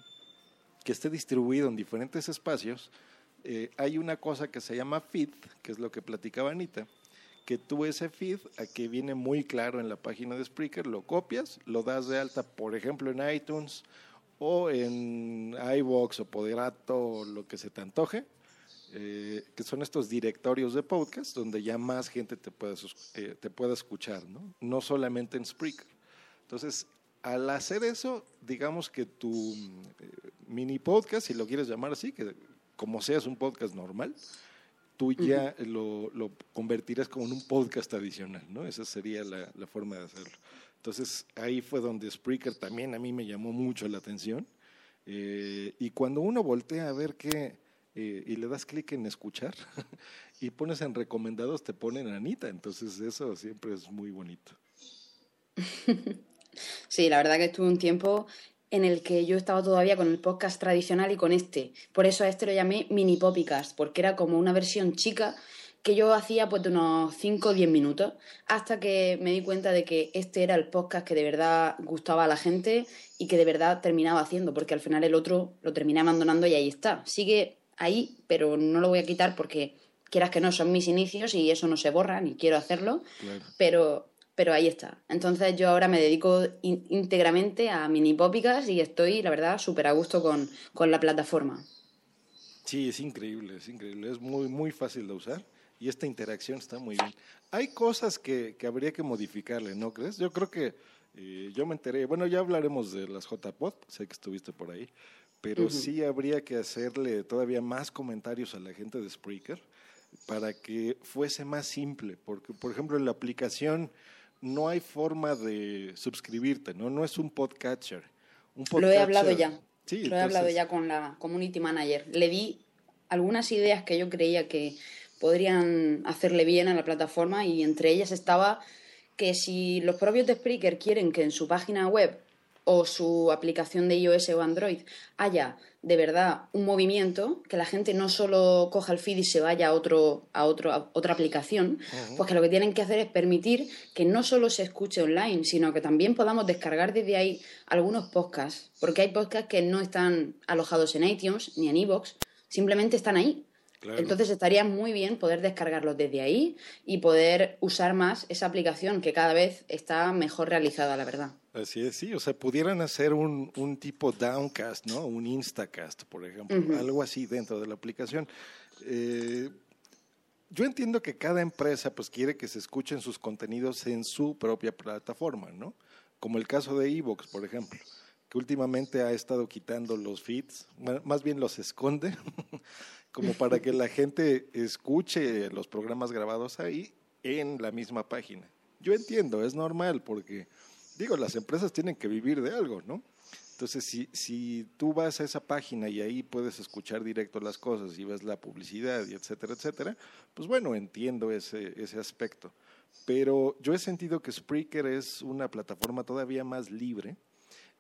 que 0.84 0.92
esté 0.92 1.10
distribuido 1.10 1.70
en 1.70 1.78
diferentes 1.78 2.28
espacios, 2.28 2.92
hay 3.78 3.98
una 3.98 4.18
cosa 4.18 4.50
que 4.50 4.60
se 4.60 4.76
llama 4.76 5.00
feed, 5.00 5.30
que 5.62 5.72
es 5.72 5.80
lo 5.80 5.90
que 5.90 6.02
platicaba 6.02 6.52
Anita, 6.52 6.86
que 7.48 7.58
tú 7.58 7.86
ese 7.86 8.10
feed, 8.10 8.40
aquí 8.58 8.90
viene 8.90 9.16
muy 9.16 9.46
claro 9.46 9.80
en 9.80 9.88
la 9.88 9.96
página 9.96 10.36
de 10.36 10.44
Spreaker, 10.44 10.86
lo 10.86 11.04
copias, 11.04 11.62
lo 11.64 11.82
das 11.82 12.10
de 12.10 12.20
alta, 12.20 12.44
por 12.44 12.76
ejemplo, 12.76 13.10
en 13.10 13.34
iTunes 13.34 13.86
o 14.38 14.70
en 14.70 15.56
iVoox 15.78 16.20
o 16.20 16.26
Poderato, 16.26 17.00
o 17.00 17.24
lo 17.24 17.48
que 17.48 17.58
se 17.58 17.70
te 17.70 17.80
antoje, 17.80 18.26
eh, 18.92 19.46
que 19.56 19.64
son 19.64 19.82
estos 19.82 20.10
directorios 20.10 20.74
de 20.74 20.84
podcast 20.84 21.34
donde 21.34 21.64
ya 21.64 21.78
más 21.78 22.10
gente 22.10 22.36
te 22.36 22.52
pueda, 22.52 22.76
eh, 23.14 23.38
te 23.40 23.50
pueda 23.50 23.74
escuchar, 23.74 24.28
¿no? 24.28 24.54
no 24.60 24.82
solamente 24.82 25.38
en 25.38 25.46
Spreaker. 25.46 25.88
Entonces, 26.42 26.86
al 27.22 27.50
hacer 27.50 27.82
eso, 27.86 28.26
digamos 28.42 28.90
que 28.90 29.06
tu 29.06 29.54
eh, 30.02 30.12
mini 30.48 30.80
podcast, 30.80 31.28
si 31.28 31.34
lo 31.34 31.48
quieres 31.48 31.70
llamar 31.70 31.94
así, 31.94 32.12
que 32.12 32.36
como 32.76 33.02
seas 33.02 33.26
un 33.26 33.38
podcast 33.38 33.74
normal, 33.74 34.14
tú 34.98 35.14
ya 35.14 35.56
uh 35.58 35.62
-huh. 35.62 35.66
lo, 35.66 36.12
lo, 36.14 36.32
convertirás 36.54 37.08
como 37.08 37.26
en 37.26 37.34
un 37.34 37.48
podcast 37.48 37.94
adicional, 37.94 38.44
¿no? 38.50 38.66
Esa 38.66 38.84
sería 38.84 39.24
la, 39.24 39.50
la, 39.56 39.68
forma 39.68 39.96
de 39.98 40.06
hacerlo. 40.06 40.38
Entonces 40.78 41.26
ahí 41.36 41.62
fue 41.62 41.80
donde 41.80 42.10
Spreaker 42.10 42.56
también 42.56 42.94
a 42.96 43.00
mí 43.00 43.14
me 43.14 43.26
llamó 43.26 43.52
mucho 43.52 43.88
la 43.88 44.00
atención. 44.00 44.46
Eh, 45.06 45.74
y 45.80 45.92
cuando 45.92 46.22
uno 46.22 46.44
voltea 46.44 46.90
a 46.90 46.92
ver 46.92 47.16
qué, 47.16 47.58
eh, 47.96 48.24
y 48.28 48.36
le 48.36 48.48
das 48.48 48.66
clic 48.66 48.92
en 48.92 49.06
escuchar 49.06 49.56
y 50.42 50.50
pones 50.50 50.82
en 50.82 50.94
recomendados, 50.94 51.64
te 51.64 51.74
ponen 51.74 52.08
Anita. 52.10 52.50
Entonces 52.50 53.00
eso 53.00 53.36
siempre 53.36 53.74
es 53.74 53.90
muy 53.90 54.12
bonito. 54.12 54.52
Sí, 56.88 57.08
la 57.08 57.18
verdad 57.18 57.38
que 57.38 57.46
estuve 57.46 57.68
un 57.68 57.78
tiempo 57.78 58.26
en 58.72 58.86
el 58.86 59.02
que 59.02 59.26
yo 59.26 59.38
estaba 59.38 59.64
todavía 59.64 59.96
con 59.96 60.08
el 60.08 60.20
podcast 60.20 60.60
tradicional 60.60 61.12
y 61.12 61.18
con 61.18 61.32
este. 61.32 61.74
Por 61.94 62.06
eso 62.06 62.24
a 62.24 62.30
este 62.30 62.46
lo 62.46 62.52
llamé 62.52 62.88
mini 62.90 63.18
popicast, 63.18 63.76
porque 63.76 64.02
era 64.02 64.16
como 64.16 64.38
una 64.38 64.54
versión 64.54 64.96
chica 64.96 65.36
que 65.84 65.96
yo 65.96 66.14
hacía 66.14 66.50
pues 66.50 66.64
de 66.64 66.70
unos 66.70 67.16
5 67.16 67.50
o 67.50 67.54
10 67.54 67.70
minutos, 67.70 68.14
hasta 68.46 68.80
que 68.80 69.18
me 69.22 69.32
di 69.32 69.42
cuenta 69.42 69.72
de 69.72 69.86
que 69.86 70.12
este 70.14 70.44
era 70.44 70.56
el 70.56 70.68
podcast 70.68 71.08
que 71.08 71.16
de 71.16 71.24
verdad 71.24 71.76
gustaba 71.80 72.26
a 72.26 72.28
la 72.28 72.36
gente 72.36 72.86
y 73.18 73.28
que 73.28 73.38
de 73.38 73.46
verdad 73.46 73.80
terminaba 73.80 74.20
haciendo, 74.20 74.54
porque 74.54 74.74
al 74.74 74.82
final 74.82 75.06
el 75.06 75.16
otro 75.16 75.54
lo 75.62 75.72
terminé 75.72 76.02
abandonando 76.02 76.46
y 76.46 76.56
ahí 76.56 76.68
está. 76.68 77.04
Sigue 77.06 77.58
ahí, 77.78 78.18
pero 78.28 78.58
no 78.58 78.82
lo 78.82 78.90
voy 78.90 79.00
a 79.00 79.06
quitar 79.06 79.36
porque 79.38 79.76
quieras 80.10 80.30
que 80.30 80.42
no, 80.42 80.52
son 80.52 80.72
mis 80.72 80.88
inicios 80.88 81.34
y 81.34 81.52
eso 81.52 81.68
no 81.68 81.78
se 81.78 81.90
borra, 81.90 82.20
ni 82.22 82.36
quiero 82.36 82.58
hacerlo, 82.58 83.02
pero, 83.58 84.10
pero 84.38 84.54
ahí 84.54 84.68
está. 84.68 85.04
Entonces 85.10 85.56
yo 85.56 85.70
ahora 85.70 85.88
me 85.88 86.00
dedico 86.00 86.46
íntegramente 86.62 87.72
a 87.72 87.88
mini 87.90 88.14
popicas 88.14 88.70
y 88.70 88.80
estoy, 88.80 89.24
la 89.24 89.32
verdad, 89.32 89.58
súper 89.58 89.88
a 89.88 89.94
gusto 89.94 90.22
con, 90.22 90.48
con 90.76 90.92
la 90.92 91.00
plataforma. 91.00 91.66
Sí, 92.64 92.90
es 92.90 93.00
increíble, 93.00 93.56
es 93.58 93.68
increíble, 93.68 94.12
es 94.12 94.22
muy, 94.22 94.48
muy 94.48 94.70
fácil 94.70 95.08
de 95.08 95.14
usar 95.14 95.44
y 95.80 95.90
esta 95.90 96.06
interacción 96.06 96.60
está 96.60 96.78
muy 96.78 96.96
bien. 96.98 97.16
Hay 97.50 97.70
cosas 97.70 98.20
que, 98.20 98.56
que 98.60 98.68
habría 98.68 98.94
que 98.94 99.02
modificarle, 99.02 99.74
¿no 99.74 99.92
crees? 99.92 100.18
Yo 100.18 100.32
creo 100.32 100.52
que 100.52 100.76
eh, 101.16 101.52
yo 101.56 101.66
me 101.66 101.74
enteré, 101.74 102.06
bueno, 102.06 102.28
ya 102.28 102.38
hablaremos 102.38 102.92
de 102.92 103.08
las 103.08 103.28
JPod, 103.28 103.74
sé 103.88 104.06
que 104.06 104.14
estuviste 104.14 104.54
por 104.54 104.70
ahí, 104.70 104.88
pero 105.42 105.68
sí 105.72 106.04
habría 106.04 106.44
que 106.44 106.58
hacerle 106.58 107.24
todavía 107.24 107.62
más 107.62 107.90
comentarios 107.90 108.54
a 108.54 108.60
la 108.60 108.72
gente 108.72 109.02
de 109.02 109.10
Spreaker 109.10 109.60
para 110.28 110.54
que 110.54 110.96
fuese 111.02 111.44
más 111.44 111.66
simple, 111.66 112.18
porque 112.18 112.54
por 112.54 112.72
ejemplo 112.72 112.98
en 112.98 113.06
la 113.06 113.12
aplicación 113.12 113.90
no 114.42 114.68
hay 114.68 114.80
forma 114.80 115.36
de 115.36 115.94
suscribirte, 115.96 116.74
¿no? 116.74 116.90
No 116.90 117.04
es 117.04 117.18
un 117.18 117.30
podcatcher. 117.30 118.04
Un 118.56 118.66
Lo 118.82 118.92
he 118.92 118.98
hablado 118.98 119.32
ya. 119.32 119.60
Sí, 119.86 120.06
Lo 120.06 120.16
he 120.16 120.22
hablado 120.22 120.50
ya 120.50 120.68
con 120.68 120.88
la 120.88 121.16
community 121.20 121.60
manager. 121.60 122.06
Le 122.12 122.30
di 122.30 122.60
algunas 123.10 123.52
ideas 123.52 123.84
que 123.84 123.98
yo 123.98 124.10
creía 124.10 124.48
que 124.48 124.76
podrían 125.20 126.04
hacerle 126.06 126.46
bien 126.46 126.68
a 126.68 126.74
la 126.74 126.84
plataforma 126.84 127.46
y 127.46 127.64
entre 127.64 127.92
ellas 127.92 128.12
estaba 128.12 128.60
que 129.16 129.34
si 129.34 129.82
los 129.82 129.96
propios 129.96 130.28
de 130.28 130.36
Spreaker 130.36 130.78
quieren 130.78 131.12
que 131.12 131.24
en 131.24 131.32
su 131.32 131.48
página 131.48 131.88
web 131.88 132.20
o 132.66 132.86
su 132.86 133.32
aplicación 133.32 133.88
de 133.88 133.96
iOS 133.98 134.30
o 134.30 134.42
Android 134.42 134.80
haya 135.18 135.58
de 135.88 135.96
verdad 135.96 136.42
un 136.52 136.66
movimiento, 136.66 137.42
que 137.48 137.56
la 137.56 137.66
gente 137.66 137.94
no 137.94 138.10
solo 138.10 138.70
coja 138.72 138.92
el 138.92 139.00
feed 139.00 139.18
y 139.18 139.24
se 139.24 139.40
vaya 139.40 139.70
a, 139.70 139.74
otro, 139.74 140.28
a, 140.34 140.46
otro, 140.46 140.90
otra 140.94 141.14
aplicación, 141.14 141.80
pues 142.18 142.28
que 142.28 142.36
lo 142.36 142.42
que 142.42 142.50
tienen 142.50 142.74
que 142.74 142.82
hacer 142.82 143.00
es 143.00 143.08
permitir 143.08 143.70
que 143.94 144.04
no 144.04 144.22
solo 144.24 144.50
se 144.50 144.64
escuche 144.64 145.02
online, 145.02 145.46
sino 145.46 145.74
que 145.74 145.80
también 145.80 146.14
podamos 146.14 146.46
descargar 146.46 146.94
desde 146.94 147.16
ahí 147.16 147.42
algunos 147.68 148.10
podcasts, 148.10 148.72
porque 148.82 149.02
hay 149.02 149.10
podcasts 149.10 149.48
que 149.48 149.62
no 149.62 149.80
están 149.80 150.36
alojados 150.46 150.96
en 150.96 151.06
iTunes 151.06 151.58
ni 151.58 151.70
en 151.70 151.78
iVoox, 151.78 152.16
simplemente 152.50 152.98
están 152.98 153.16
ahí. 153.16 153.46
Entonces 153.98 154.30
estaría 154.30 154.64
muy 154.64 154.92
bien 154.92 155.18
poder 155.18 155.42
descargarlos 155.42 155.96
desde 155.96 156.22
ahí 156.22 156.58
y 156.86 156.98
poder 156.98 157.58
usar 157.62 157.94
más 157.94 158.26
esa 158.28 158.48
aplicación 158.48 159.02
que 159.02 159.14
cada 159.14 159.34
vez 159.34 159.64
está 159.68 160.12
mejor 160.14 160.50
realizada, 160.50 160.98
la 160.98 161.06
verdad. 161.06 161.32
Así 161.62 161.82
es, 161.82 161.96
sí, 161.96 162.14
o 162.14 162.20
sea, 162.20 162.38
pudieran 162.38 162.82
hacer 162.82 163.14
un, 163.14 163.52
un 163.56 163.78
tipo 163.78 164.12
downcast, 164.12 164.86
¿no? 164.86 165.06
Un 165.06 165.26
instacast, 165.26 166.04
por 166.04 166.26
ejemplo, 166.26 166.78
algo 166.78 167.02
así 167.02 167.26
dentro 167.26 167.60
de 167.60 167.68
la 167.68 167.74
aplicación. 167.74 168.28
Eh, 168.86 169.50
yo 170.50 170.66
entiendo 170.66 171.02
que 171.02 171.18
cada 171.18 171.42
empresa 171.42 171.94
pues 171.94 172.10
quiere 172.10 172.38
que 172.38 172.48
se 172.48 172.60
escuchen 172.60 173.02
sus 173.02 173.18
contenidos 173.18 173.88
en 173.88 174.04
su 174.04 174.38
propia 174.38 174.72
plataforma, 174.72 175.50
¿no? 175.52 175.74
Como 176.20 176.38
el 176.38 176.48
caso 176.48 176.78
de 176.78 176.90
Evox, 176.90 177.28
por 177.28 177.44
ejemplo 177.44 177.80
que 178.30 178.38
últimamente 178.38 179.02
ha 179.02 179.12
estado 179.12 179.48
quitando 179.48 179.96
los 179.96 180.22
feeds, 180.22 180.68
más 181.04 181.24
bien 181.24 181.40
los 181.40 181.60
esconde, 181.60 182.16
como 183.12 183.34
para 183.34 183.62
que 183.62 183.74
la 183.74 183.88
gente 183.88 184.50
escuche 184.54 185.50
los 185.50 185.68
programas 185.68 186.12
grabados 186.12 186.60
ahí 186.60 186.94
en 187.24 187.62
la 187.62 187.72
misma 187.72 188.08
página. 188.08 188.50
Yo 188.80 188.94
entiendo, 188.94 189.44
es 189.44 189.56
normal, 189.56 190.04
porque, 190.04 190.48
digo, 190.98 191.18
las 191.18 191.36
empresas 191.36 191.72
tienen 191.72 191.96
que 191.96 192.08
vivir 192.08 192.42
de 192.42 192.56
algo, 192.56 192.82
¿no? 192.82 193.04
Entonces, 193.52 193.84
si, 193.86 194.08
si 194.14 194.68
tú 194.78 194.94
vas 194.94 195.20
a 195.20 195.24
esa 195.24 195.40
página 195.40 195.90
y 195.90 196.00
ahí 196.02 196.22
puedes 196.22 196.60
escuchar 196.60 197.04
directo 197.04 197.40
las 197.40 197.58
cosas 197.58 197.98
y 197.98 198.06
ves 198.06 198.24
la 198.24 198.40
publicidad 198.40 199.08
y 199.08 199.14
etcétera, 199.14 199.54
etcétera, 199.54 199.98
pues 200.36 200.48
bueno, 200.48 200.76
entiendo 200.76 201.32
ese, 201.32 201.74
ese 201.82 202.00
aspecto. 202.00 202.54
Pero 203.06 203.58
yo 203.60 203.74
he 203.74 203.80
sentido 203.80 204.22
que 204.22 204.32
Spreaker 204.32 204.86
es 204.86 205.24
una 205.24 205.50
plataforma 205.50 206.04
todavía 206.04 206.44
más 206.44 206.70
libre 206.70 207.18